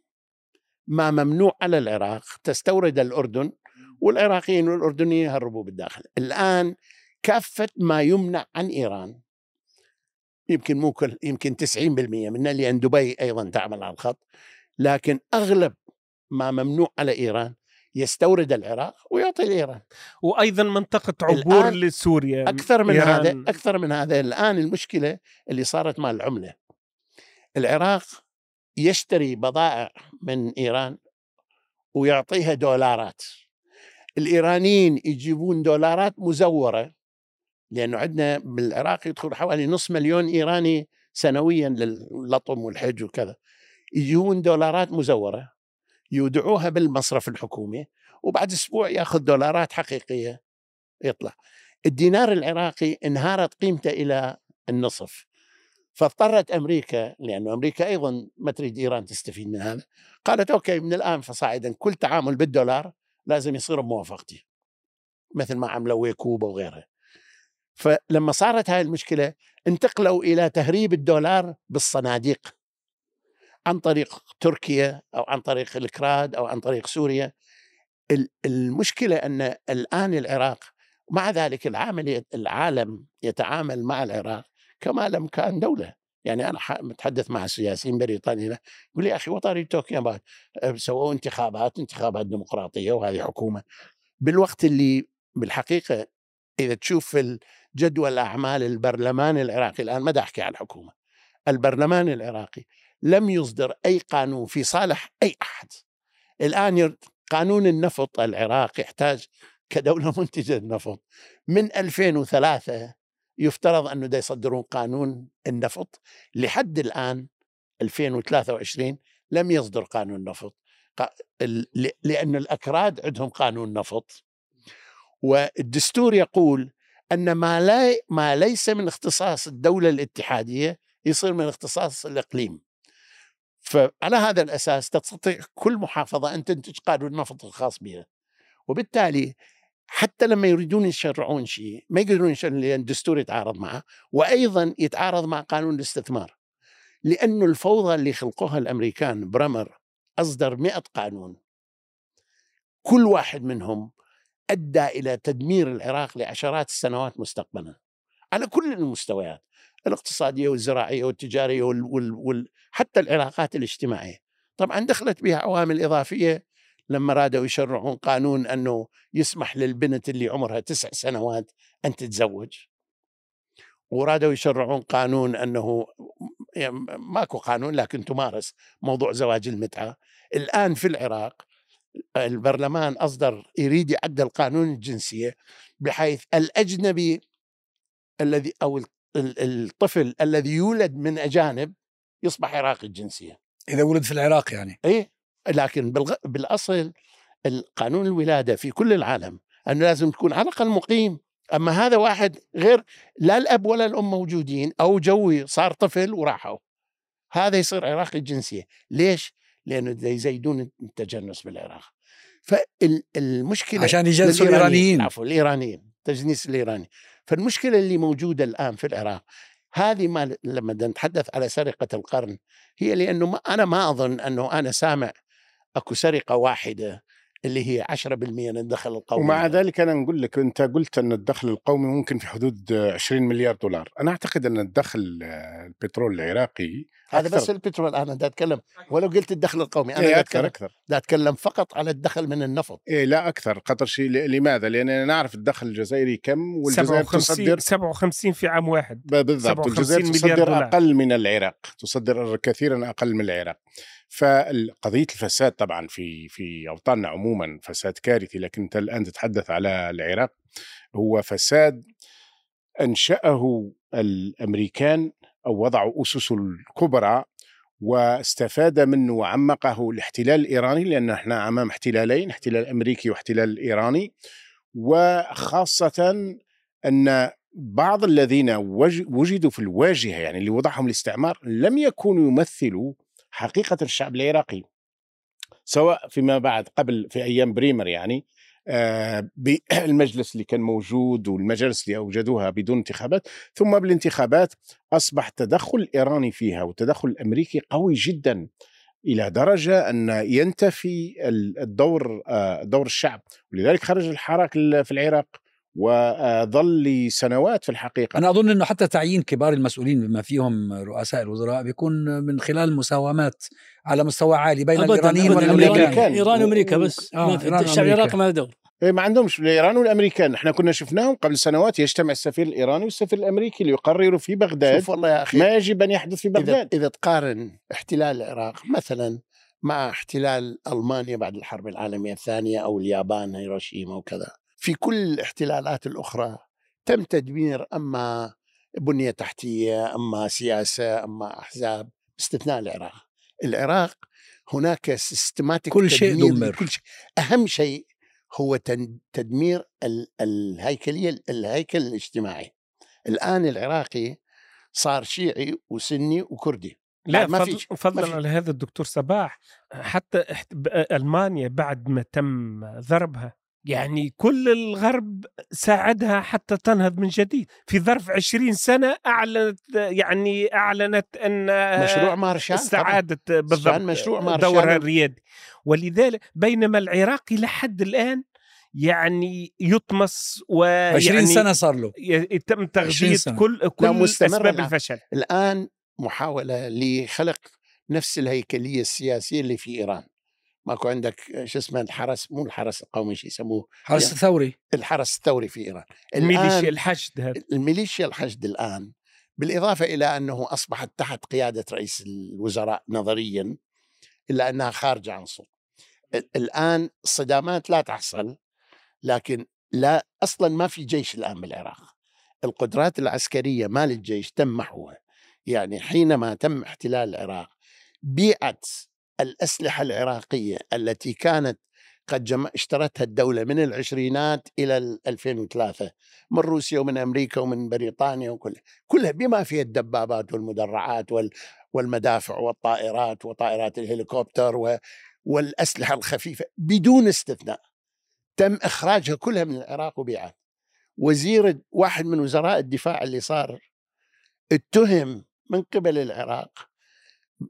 ما 0.87 1.11
ممنوع 1.11 1.57
على 1.61 1.77
العراق 1.77 2.23
تستورد 2.43 2.99
الأردن 2.99 3.51
والعراقيين 4.01 4.69
والأردنيين 4.69 5.25
يهربوا 5.25 5.63
بالداخل. 5.63 6.03
الآن 6.17 6.75
كافة 7.25 7.67
ما 7.77 8.01
يمنع 8.01 8.45
عن 8.55 8.67
إيران. 8.67 9.19
يمكن 10.49 10.77
مو 10.77 10.91
كل 10.91 11.17
يمكن 11.23 11.55
90% 11.55 11.79
منها 12.29 12.53
لأن 12.53 12.79
دبي 12.79 13.15
أيضا 13.21 13.49
تعمل 13.49 13.83
على 13.83 13.93
الخط. 13.93 14.27
لكن 14.79 15.19
أغلب 15.33 15.73
ما 16.31 16.51
ممنوع 16.51 16.93
على 16.99 17.11
إيران 17.11 17.55
يستورد 17.95 18.53
العراق 18.53 18.95
ويعطي 19.11 19.45
لإيران. 19.45 19.81
وأيضا 20.21 20.63
منطقة 20.63 21.13
عبور 21.21 21.69
لسوريا 21.69 22.49
أكثر 22.49 22.83
من 22.83 22.93
إيران. 22.95 23.09
هذا 23.09 23.43
أكثر 23.47 23.77
من 23.77 23.91
هذا 23.91 24.19
الآن 24.19 24.57
المشكلة 24.57 25.19
اللي 25.49 25.63
صارت 25.63 25.99
مع 25.99 26.11
العملة. 26.11 26.53
العراق 27.57 28.03
يشتري 28.77 29.35
بضائع 29.35 29.91
من 30.21 30.49
إيران 30.49 30.97
ويعطيها 31.93 32.53
دولارات. 32.53 33.21
الإيرانيين 34.17 35.01
يجيبون 35.05 35.61
دولارات 35.61 36.13
مزورة 36.17 36.95
لأنه 37.71 37.97
عندنا 37.97 38.37
بالعراق 38.37 39.07
يدخل 39.07 39.35
حوالي 39.35 39.67
نصف 39.67 39.91
مليون 39.91 40.27
إيراني 40.27 40.89
سنويا 41.13 41.69
لللطم 41.69 42.59
والحج 42.59 43.03
وكذا. 43.03 43.35
يجون 43.93 44.41
دولارات 44.41 44.91
مزورة 44.91 45.51
يودعوها 46.11 46.69
بالمصرف 46.69 47.27
الحكومي 47.27 47.85
وبعد 48.23 48.51
أسبوع 48.51 48.89
يأخذ 48.89 49.19
دولارات 49.19 49.73
حقيقية 49.73 50.41
يطلع. 51.03 51.33
الدينار 51.85 52.31
العراقي 52.31 52.93
انهارت 52.93 53.53
قيمته 53.53 53.89
إلى 53.89 54.37
النصف. 54.69 55.25
فاضطرت 55.93 56.51
أمريكا 56.51 57.15
لأنه 57.19 57.53
أمريكا 57.53 57.87
أيضا 57.87 58.27
ما 58.37 58.51
تريد 58.51 58.77
إيران 58.77 59.05
تستفيد 59.05 59.47
من 59.49 59.61
هذا 59.61 59.83
قالت 60.25 60.51
أوكي 60.51 60.79
من 60.79 60.93
الآن 60.93 61.21
فصاعدا 61.21 61.73
كل 61.79 61.93
تعامل 61.93 62.35
بالدولار 62.35 62.91
لازم 63.25 63.55
يصير 63.55 63.81
بموافقتي 63.81 64.47
مثل 65.35 65.55
ما 65.55 65.67
عملوا 65.67 66.01
ويكوبا 66.01 66.47
وغيرها. 66.47 66.85
فلما 67.75 68.31
صارت 68.31 68.69
هاي 68.69 68.81
المشكلة 68.81 69.33
انتقلوا 69.67 70.23
إلى 70.23 70.49
تهريب 70.49 70.93
الدولار 70.93 71.55
بالصناديق 71.69 72.55
عن 73.67 73.79
طريق 73.79 74.23
تركيا 74.39 75.01
أو 75.15 75.25
عن 75.27 75.39
طريق 75.41 75.77
الأكراد 75.77 76.35
أو 76.35 76.45
عن 76.45 76.59
طريق 76.59 76.87
سوريا. 76.87 77.33
ال- 78.11 78.29
المشكلة 78.45 79.15
أن 79.15 79.55
الآن 79.69 80.13
العراق 80.13 80.63
مع 81.11 81.29
ذلك 81.29 81.67
العامل 81.67 82.23
العالم 82.33 83.05
يتعامل 83.23 83.83
مع 83.83 84.03
العراق 84.03 84.43
كما 84.79 85.09
لو 85.09 85.27
كان 85.27 85.59
دولة. 85.59 85.93
يعني 86.25 86.49
أنا 86.49 86.59
ح- 86.59 86.81
متحدث 86.81 87.31
مع 87.31 87.47
سياسيين 87.47 87.97
بريطانيا 87.97 88.45
يقول 88.45 89.03
لي 89.03 89.09
يا 89.09 89.15
أخي 89.15 89.31
what 89.31 89.45
are 89.45 89.63
you 89.63 89.74
talking 89.74 89.97
about 89.97 90.21
سووا 90.75 91.13
انتخابات 91.13 91.79
انتخابات 91.79 92.25
ديمقراطية 92.25 92.91
وهذه 92.91 93.23
حكومة. 93.23 93.63
بالوقت 94.19 94.65
اللي 94.65 95.07
بالحقيقة 95.35 96.07
إذا 96.59 96.73
تشوف 96.75 97.17
جدول 97.75 98.17
أعمال 98.17 98.63
البرلمان 98.63 99.37
العراقي. 99.37 99.83
الآن 99.83 100.01
ما 100.01 100.11
دا 100.11 100.21
أحكي 100.21 100.41
عن 100.41 100.51
الحكومة 100.51 100.91
البرلمان 101.47 102.09
العراقي 102.09 102.63
لم 103.01 103.29
يصدر 103.29 103.73
أي 103.85 103.97
قانون 103.97 104.45
في 104.45 104.63
صالح 104.63 105.11
أي 105.23 105.35
أحد. 105.41 105.67
الآن 106.41 106.77
ير- 106.77 106.97
قانون 107.31 107.67
النفط 107.67 108.19
العراق 108.19 108.79
يحتاج 108.79 109.25
كدولة 109.69 110.13
منتجة 110.19 110.57
النفط. 110.57 111.03
من 111.47 111.75
2003 111.75 112.93
يفترض 113.37 113.99
دا 113.99 114.17
يصدرون 114.17 114.61
قانون 114.61 115.27
النفط. 115.47 116.01
لحد 116.35 116.79
الآن 116.79 117.27
2023 117.81 118.97
لم 119.31 119.51
يصدر 119.51 119.83
قانون 119.83 120.23
نفط. 120.23 120.55
لأن 122.03 122.35
الأكراد 122.35 123.05
عندهم 123.05 123.29
قانون 123.29 123.73
نفط. 123.73 124.23
والدستور 125.21 126.13
يقول 126.13 126.71
أن 127.11 127.31
ما, 127.31 127.61
لا 127.61 127.95
ما 128.09 128.35
ليس 128.35 128.69
من 128.69 128.87
اختصاص 128.87 129.47
الدولة 129.47 129.89
الاتحادية 129.89 130.79
يصير 131.05 131.33
من 131.33 131.47
اختصاص 131.47 132.05
الإقليم. 132.05 132.59
فعلى 133.59 134.15
هذا 134.15 134.41
الأساس 134.41 134.89
تستطيع 134.89 135.39
كل 135.53 135.77
محافظة 135.77 136.35
أن 136.35 136.43
تنتج 136.43 136.77
قانون 136.85 137.11
نفط 137.11 137.45
الخاص 137.45 137.79
بها. 137.79 138.05
وبالتالي 138.67 139.35
حتى 139.87 140.27
لما 140.27 140.47
يريدون 140.47 140.85
يشرعون 140.85 141.45
شيء 141.45 141.85
ما 141.89 142.01
يقدرون 142.01 142.29
يشرعون 142.29 142.59
لأن 142.59 142.79
الدستور 142.79 143.19
يتعارض 143.19 143.57
معه 143.57 143.83
وأيضا 144.11 144.75
يتعارض 144.79 145.25
مع 145.25 145.41
قانون 145.41 145.75
الاستثمار. 145.75 146.37
لأنه 147.03 147.45
الفوضى 147.45 147.95
اللي 147.95 148.13
خلقوها 148.13 148.57
الأمريكان 148.57 149.29
برمر 149.29 149.77
أصدر 150.19 150.55
مئة 150.55 150.83
قانون. 150.93 151.35
كل 152.83 153.05
واحد 153.05 153.43
منهم 153.43 153.91
أدى 154.49 154.85
إلى 154.85 155.17
تدمير 155.17 155.71
العراق 155.71 156.17
لعشرات 156.17 156.69
السنوات 156.69 157.19
مستقبلا 157.19 157.75
على 158.33 158.47
كل 158.47 158.73
المستويات 158.73 159.43
الاقتصادية 159.87 160.49
والزراعية 160.49 161.03
والتجارية 161.03 161.63
وال 161.63 161.83
وال 161.83 162.11
وال 162.11 162.47
حتى 162.71 162.99
العلاقات 162.99 163.55
الاجتماعية. 163.55 164.17
طبعا 164.57 164.79
دخلت 164.79 165.23
بها 165.23 165.37
عوامل 165.37 165.83
إضافية 165.83 166.45
لما 166.89 167.13
رادوا 167.13 167.45
يشرعون 167.45 167.95
قانون 167.95 168.47
أنه 168.47 168.87
يسمح 169.13 169.57
للبنت 169.57 170.09
اللي 170.09 170.29
عمرها 170.29 170.59
تسع 170.59 170.89
سنوات 170.91 171.51
أن 171.85 171.95
تتزوج. 171.95 172.57
ورادوا 173.91 174.33
يشرعون 174.33 174.81
قانون 174.81 175.35
أنه 175.35 175.85
يعني 176.55 176.85
ماكو 176.97 177.37
قانون 177.37 177.75
لكن 177.75 178.05
تمارس 178.05 178.53
موضوع 178.81 179.11
زواج 179.11 179.47
المتعة. 179.47 179.97
الآن 180.35 180.73
في 180.73 180.87
العراق 180.87 181.45
البرلمان 182.17 182.93
أصدر 182.93 183.51
يريد 183.57 183.91
يعدل 183.91 184.29
قانون 184.29 184.73
الجنسية 184.73 185.35
بحيث 185.79 186.23
الأجنبي 186.33 187.21
الذي 188.21 188.53
أو 188.61 188.77
ال- 188.77 188.85
ال- 189.15 189.65
الطفل 189.65 190.15
الذي 190.21 190.51
يولد 190.51 190.95
من 190.95 191.17
أجانب 191.17 191.73
يصبح 192.23 192.55
عراقي 192.55 192.87
الجنسية 192.87 193.39
إذا 193.69 193.83
ولد 193.83 194.03
في 194.03 194.11
العراق 194.11 194.53
يعني. 194.53 194.79
إيه 194.85 195.11
لكن 195.47 195.91
بالغ... 195.91 196.13
بالأصل 196.25 196.93
القانون 197.45 198.05
الولادة 198.05 198.55
في 198.55 198.71
كل 198.71 198.93
العالم 198.93 199.39
أنه 199.67 199.79
لازم 199.79 200.11
تكون 200.11 200.33
على 200.33 200.41
الأقل 200.41 200.67
مقيم 200.69 201.19
أما 201.53 201.71
هذا 201.71 201.97
واحد 201.97 202.37
غير 202.55 202.83
لا 203.19 203.37
الأب 203.37 203.65
ولا 203.65 203.85
الأم 203.85 204.11
موجودين 204.11 204.71
أو 204.79 204.99
جوي 204.99 205.47
صار 205.47 205.73
طفل 205.73 206.13
وراحوا. 206.13 206.57
هذا 207.31 207.57
يصير 207.57 207.85
عراقي 207.85 208.17
الجنسية 208.19 208.67
ليش؟ 208.91 209.33
لأنه 209.65 209.91
دا 209.91 210.09
يزيدون 210.09 210.69
التجنس 210.83 211.41
بالعراق. 211.41 211.83
فالمشكلة 212.41 213.83
عشان 213.83 214.07
يجلسوا 214.07 214.45
للإيرانيين، 214.45 214.73
الإيرانيين. 214.73 215.01
عفوا 215.01 215.25
الإيرانيين 215.25 215.91
تجنيس 216.03 216.45
الإيراني. 216.49 216.89
فالمشكلة 217.27 217.79
اللي 217.79 217.97
موجودة 217.97 218.43
الآن 218.43 218.75
في 218.75 218.87
العراق 218.87 219.23
هذه 219.73 220.07
ما 220.07 220.35
لما 220.43 220.73
نتحدث 220.73 221.35
على 221.35 221.49
سرقة 221.49 221.87
القرن 221.93 222.37
هي 222.77 222.95
لأنه 222.95 223.25
ما 223.25 223.37
أنا 223.37 223.65
ما 223.65 223.89
أظن 223.89 224.19
أنه 224.19 224.51
أنا 224.51 224.71
سامع 224.71 225.11
أكو 225.75 225.93
سرقة 225.93 226.35
واحدة 226.35 227.03
اللي 227.45 227.67
هي 227.67 227.85
10% 227.89 228.07
من 228.51 228.57
الدخل 228.57 228.91
القومي. 228.91 229.23
ومع 229.23 229.47
ذلك 229.47 229.79
أنا 229.79 229.93
نقول 229.93 230.21
لك 230.21 230.39
أنت 230.39 230.61
قلت 230.61 230.97
أن 230.97 231.11
الدخل 231.11 231.49
القومي 231.49 231.87
ممكن 231.87 232.17
في 232.17 232.27
حدود 232.27 232.73
20 232.73 233.23
مليار 233.23 233.55
دولار، 233.55 233.89
أنا 233.99 234.11
أعتقد 234.11 234.45
أن 234.45 234.59
الدخل 234.59 235.19
آه، 235.23 235.65
البترول 235.65 236.21
العراقي 236.21 236.85
هذا 237.19 237.27
بس 237.27 237.33
أكثر. 237.33 237.53
البترول 237.53 237.95
أنا 237.95 238.15
دا 238.15 238.25
أتكلم. 238.27 238.59
ولو 238.89 239.07
قلت 239.07 239.31
الدخل 239.31 239.61
القومي 239.61 239.95
أنا 239.95 240.07
إيه 240.07 240.13
دا 240.13 240.19
أكثر 240.19 240.39
أتكلم, 240.39 240.45
أكثر. 240.45 240.81
دا 240.89 240.97
أتكلم 240.97 241.35
فقط 241.35 241.77
على 241.77 241.91
الدخل 241.91 242.27
من 242.27 242.43
النفط. 242.43 242.81
إيه 242.87 243.05
لا 243.05 243.27
أكثر. 243.27 243.59
قطر 243.59 243.85
شيء 243.85 244.09
لماذا؟ 244.09 244.69
لاننا 244.69 245.05
نعرف 245.05 245.35
الدخل 245.35 245.67
الجزائري 245.67 246.17
كم 246.17 246.55
والجزائر 246.55 247.03
57 247.03 247.45
تصدر 247.45 247.59
57 247.59 248.31
في 248.31 248.47
عام 248.47 248.67
واحد. 248.67 249.01
بالضبط. 249.05 249.41
57 249.41 249.65
والجزائر 249.65 250.03
مليار 250.03 250.13
تصدر 250.13 250.45
دولار. 250.45 250.63
أقل 250.63 250.93
من 250.93 251.11
العراق. 251.11 251.57
تصدر 251.79 252.37
كثيرا 252.37 252.89
أقل 252.89 253.15
من 253.15 253.21
العراق. 253.21 253.57
فقضية 254.09 255.07
الفساد 255.11 255.51
طبعا 255.51 255.87
في 255.87 256.27
في 256.27 256.69
أوطاننا 256.69 257.07
عموما 257.07 257.59
فساد 257.63 257.93
كارثي 258.03 258.39
لكن 258.39 258.61
أنت 258.61 258.77
الآن 258.77 259.03
تتحدث 259.03 259.49
على 259.49 259.89
العراق. 259.89 260.31
هو 260.95 261.21
فساد 261.21 261.83
أنشأه 262.81 263.71
الامريكان 263.93 265.11
أو 265.45 265.63
وضعوا 265.65 266.01
اسسه 266.01 266.35
الكبرى 266.35 267.23
واستفاد 267.81 268.79
منه 268.79 269.13
وعمقه 269.13 269.89
الاحتلال 269.89 270.39
الإيراني 270.39 270.83
لأن 270.83 271.09
إحنا 271.09 271.47
أمام 271.47 271.69
احتلالين 271.69 272.29
احتلال 272.29 272.65
أمريكي 272.67 273.09
واحتلال 273.09 273.57
إيراني. 273.59 274.13
وخاصة 274.75 276.15
أن 276.85 277.29
بعض 277.53 278.03
الذين 278.03 278.49
وج- 278.49 279.05
وجدوا 279.07 279.49
في 279.49 279.59
الواجهة 279.59 280.17
يعني 280.17 280.37
اللي 280.37 280.49
وضعهم 280.49 280.85
الاستعمار 280.85 281.39
لم 281.43 281.77
يكونوا 281.77 282.27
يمثلوا 282.27 282.93
حقيقة 283.31 283.77
الشعب 283.81 284.15
العراقي 284.15 284.63
سواء 285.65 286.07
فيما 286.07 286.37
بعد 286.37 286.67
قبل 286.77 287.07
في 287.11 287.23
أيام 287.23 287.53
بريمر 287.53 287.87
يعني. 287.87 288.25
بالمجلس 289.35 290.31
اللي 290.33 290.43
كان 290.43 290.61
موجود 290.61 291.27
والمجالس 291.27 291.87
اللي 291.87 291.97
أوجدوها 291.97 292.49
بدون 292.49 292.77
انتخابات 292.77 293.27
ثم 293.55 293.79
بالانتخابات 293.79 294.53
أصبح 294.93 295.27
التدخل 295.27 295.77
الايراني 295.77 296.31
فيها 296.31 296.63
والتدخل 296.63 297.07
الأمريكي 297.09 297.61
قوي 297.69 297.93
جدا 297.93 298.47
إلى 299.07 299.29
درجة 299.29 299.89
أن 299.89 300.09
ينتفي 300.25 301.15
ال- 301.21 301.59
الدور 301.59 302.21
آه، 302.27 302.63
دور 302.63 302.85
الشعب. 302.85 303.21
ولذلك 303.53 303.83
خرج 303.83 304.05
الحراك 304.07 304.55
ال- 304.55 304.85
في 304.85 304.91
العراق 304.91 305.25
وظل 305.75 306.83
لسنوات 306.83 307.63
في 307.63 307.69
الحقيقة. 307.69 308.17
أنا 308.17 308.29
أظن 308.29 308.49
إنه 308.49 308.65
حتى 308.65 308.87
تعيين 308.87 309.21
كبار 309.21 309.53
المسؤولين 309.53 310.07
بما 310.07 310.21
فيهم 310.21 310.73
رؤساء 310.73 311.21
الوزراء 311.21 311.63
بيكون 311.63 312.23
من 312.23 312.39
خلال 312.39 312.75
مساومات 312.75 313.43
على 313.85 314.03
مستوى 314.03 314.37
عالي 314.37 314.63
بين 314.63 314.81
أبداً، 314.81 314.93
الإيرانيين 314.93 315.31
أبداً. 315.31 315.51
والأمريكان. 315.51 316.13
ايران 316.13 316.41
وأمريكا 316.41 316.77
بس. 316.77 317.13
آه، 317.13 317.27
ما 317.27 317.37
في 317.37 317.45
إيران 317.45 317.63
الشعب 317.63 317.77
وأمريكا. 317.77 317.93
العراقي 317.95 318.17
ما 318.17 318.23
له 318.23 318.29
دور 318.29 318.49
إيه 318.83 318.91
ما 318.91 319.01
عندهمش. 319.01 319.39
الإيران 319.39 319.77
والأمريكان. 319.77 320.33
إحنا 320.33 320.51
كنا 320.51 320.71
شفناهم 320.71 321.15
قبل 321.15 321.37
سنوات 321.37 321.79
يجتمع 321.79 322.11
السفير 322.11 322.47
الإيراني 322.47 322.83
والسفير 322.83 323.19
الأمريكي 323.19 323.63
ليقرروا 323.63 324.19
في 324.19 324.35
بغداد. 324.35 324.79
شوف 324.79 324.89
والله 324.89 325.09
يا 325.09 325.23
أخي 325.23 325.37
ما 325.37 325.55
يجب 325.55 325.81
أن 325.81 325.91
يحدث 325.91 326.17
في 326.17 326.29
بغداد. 326.29 326.73
إذا 326.73 326.87
تقارن 326.87 327.51
احتلال 327.71 328.21
العراق 328.21 328.55
مثلا 328.77 329.19
مع 329.63 329.89
احتلال 329.89 330.57
ألمانيا 330.67 331.17
بعد 331.17 331.35
الحرب 331.35 331.67
العالمية 331.67 332.13
الثانية 332.13 332.59
أو 332.59 332.79
اليابان 332.79 333.35
هيروشيما 333.35 333.95
وكذا 333.95 334.27
في 334.57 334.73
كل 334.73 334.95
الاحتلالات 334.95 335.87
الأخرى 335.87 336.37
تم 336.85 337.03
تدمير 337.03 337.65
أما 337.73 338.33
بنية 338.79 339.11
تحتية 339.11 339.95
أما 339.95 340.27
سياسة 340.27 341.03
أما 341.03 341.39
أحزاب 341.39 341.89
باستثناء 342.17 342.59
العراق. 342.59 343.04
العراق 343.43 343.97
هناك 344.53 344.95
سيستماتيك 344.95 345.73
كل 345.73 345.89
شيء 345.89 346.29
دمر. 346.29 346.47
لكل 346.47 346.69
شيء 346.69 346.83
أهم 347.17 347.47
شيء 347.47 347.85
هو 348.41 348.55
تدمير 349.13 349.63
ال- 349.83 350.07
الهيكلية 350.21 351.15
الهيكل 351.29 351.77
الاجتماعي 351.77 352.55
الآن 353.07 353.45
العراقي 353.45 354.17
صار 354.73 355.03
شيعي 355.03 355.57
وسني 355.69 356.21
وكردي 356.21 356.79
لا 357.05 357.27
ما 357.27 357.39
فضل 357.39 357.59
فضلا. 357.59 358.15
على 358.15 358.27
هذا 358.27 358.51
الدكتور 358.51 358.85
صباح 358.85 359.39
حتى 359.73 360.23
ألمانيا 360.91 361.47
بعد 361.47 361.89
ما 361.89 362.05
تم 362.11 362.59
ضربها 362.79 363.33
يعني 363.65 364.13
كل 364.17 364.49
الغرب 364.51 365.25
ساعدها 365.51 366.21
حتى 366.21 366.57
تنهض 366.57 366.99
من 366.99 367.07
جديد 367.07 367.47
في 367.67 367.79
ظرف 367.79 368.11
20 368.11 368.53
سنة 368.53 368.95
أعلنت 369.05 369.59
يعني 369.75 370.53
أعلنت 370.53 371.17
أن 371.17 371.45
مشروع 371.83 372.15
مارشال. 372.15 372.55
استعادت 372.55 373.31
بالضبط 373.31 373.81
مشروع 373.81 374.21
مارشال. 374.21 374.41
دورها 374.51 374.75
الريادي 374.75 375.23
ولذلك 375.65 376.21
بينما 376.35 376.77
العراق 376.77 377.33
لحد 377.33 377.81
الآن 377.81 378.23
يعني 378.73 379.53
يطمس 379.59 380.43
20 380.49 380.59
ويعني 380.59 381.25
سنة 381.25 381.53
صار 381.53 381.75
له 381.75 381.91
يتم 382.31 382.65
تغذية 382.65 383.15
سنة. 383.15 383.35
كل 383.35 383.69
كل 383.69 384.03
أسباب 384.03 384.45
الآن. 384.45 384.65
الفشل 384.65 384.99
الآن 385.13 385.67
محاولة 385.99 386.69
لخلق 386.69 387.39
نفس 387.89 388.19
الهيكلية 388.19 388.81
السياسية 388.81 389.41
اللي 389.41 389.57
في 389.57 389.79
إيران 389.79 390.03
ماكو 390.65 390.87
عندك 390.87 391.21
شو 391.45 391.59
اسمه 391.59 391.81
الحرس 391.81 392.31
مو 392.31 392.45
الحرس 392.45 392.81
القومي 392.83 393.15
شو 393.15 393.27
يسموه؟ 393.27 393.67
حرس 393.83 394.03
يعني 394.03 394.13
الثوري. 394.15 394.55
الحرس 394.73 395.17
الثوري 395.17 395.47
في 395.47 395.65
إيران. 395.67 395.83
الميليشيا 396.15 396.69
الحشد 396.69 397.21
هذا. 397.21 397.41
الميليشيا 397.51 398.05
الحشد 398.05 398.45
الآن 398.45 398.91
بالإضافة 399.37 399.85
إلى 399.85 400.17
أنه 400.17 400.47
أصبحت 400.53 400.91
تحت 400.97 401.25
قيادة 401.25 401.65
رئيس 401.71 402.01
الوزراء 402.07 402.83
نظريا 402.89 403.57
إلا 404.29 404.49
أنها 404.49 404.71
خارجة 404.71 405.13
عن 405.13 405.25
صوت 405.25 405.47
ال- 406.15 406.29
الآن 406.35 406.89
الصدامات 407.03 407.69
لا 407.69 407.81
تحصل 407.81 408.37
لكن 409.03 409.45
لا 409.71 410.07
أصلا 410.23 410.47
ما 410.49 410.67
في 410.67 410.83
جيش 410.83 411.15
الآن 411.15 411.41
بالعراق. 411.41 411.95
القدرات 412.43 412.99
العسكرية 412.99 413.67
مال 413.67 413.91
الجيش 413.91 414.31
تم 414.31 414.47
محوها. 414.47 414.97
يعني 415.45 415.79
حينما 415.79 416.33
تم 416.33 416.63
احتلال 416.63 417.09
العراق 417.15 417.49
بيعت 418.03 418.65
الأسلحة 419.19 419.81
العراقية 419.81 420.57
التي 420.73 421.13
كانت 421.13 421.59
قد 422.07 422.23
جم... 422.23 422.47
اشترتها 422.55 423.03
الدولة 423.03 423.43
من 423.43 423.63
العشرينات 423.63 424.47
إلى 424.59 424.77
ال 424.77 424.99
2003 425.07 425.91
من 426.31 426.39
روسيا 426.39 426.79
ومن 426.79 426.97
أمريكا 426.97 427.41
ومن 427.41 427.69
بريطانيا 427.69 428.31
وكلها 428.31 428.61
كلها 428.87 429.11
بما 429.11 429.43
فيها 429.43 429.61
الدبابات 429.61 430.33
والمدرعات 430.33 431.11
وال... 431.11 431.29
والمدافع 431.73 432.37
والطائرات 432.37 433.25
وطائرات 433.25 433.77
الهليكوبتر 433.79 434.55
و... 434.55 434.77
والأسلحة 435.25 435.95
الخفيفة 435.95 436.45
بدون 436.57 437.07
استثناء. 437.07 437.61
تم 438.37 438.55
إخراجها 438.55 439.15
كلها 439.15 439.43
من 439.43 439.55
العراق 439.55 439.99
وبيعت 439.99 440.37
وزير 440.97 441.59
واحد 441.71 442.05
من 442.05 442.19
وزراء 442.19 442.59
الدفاع 442.59 443.03
اللي 443.03 443.19
صار 443.19 443.59
اتهم 444.51 445.25
من 445.49 445.61
قبل 445.61 445.97
العراق 445.97 446.69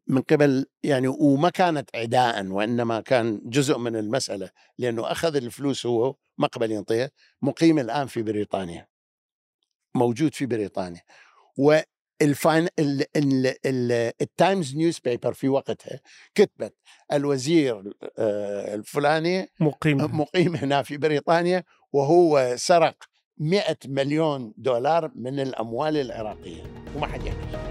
من 0.08 0.22
قبل 0.22 0.66
يعني 0.84 1.08
وما 1.08 1.50
كانت 1.50 1.96
عداء 1.96 2.46
وإنما 2.48 3.02
كان 3.02 3.42
جزء 3.46 3.78
من 3.78 3.96
المسألة 3.96 4.50
لأنه 4.78 5.12
أخذ 5.12 5.36
الفلوس 5.36 5.86
هو 5.86 6.16
ما 6.38 6.48
قبل 6.48 6.72
ينطيها 6.72 7.12
مقيم 7.42 7.80
الآن 7.80 8.08
في 8.08 8.22
بريطانيا. 8.22 8.88
موجود 9.96 10.34
في 10.34 10.46
بريطانيا. 10.46 11.02
والفاين 11.58 12.68
ال- 12.80 13.06
ال- 13.18 13.56
ال- 13.66 14.14
Times 14.22 14.76
newspaper 14.76 15.34
في 15.34 15.50
وقتها 15.50 16.00
كتبت 16.36 16.76
الوزير 17.14 17.94
آه، 18.18 18.76
الفلاني 18.76 19.50
مقيم 19.60 19.98
مقيم 19.98 20.56
هنا 20.56 20.82
في 20.84 20.98
بريطانيا 20.98 21.64
وهو 21.94 22.54
سرق 22.58 22.96
100 23.38 23.78
مليون 23.86 24.54
دولار 24.58 25.12
من 25.16 25.40
الأموال 25.40 25.98
العراقية. 25.98 26.64
وما 26.96 27.08
حد 27.08 27.24
يعرف. 27.26 27.65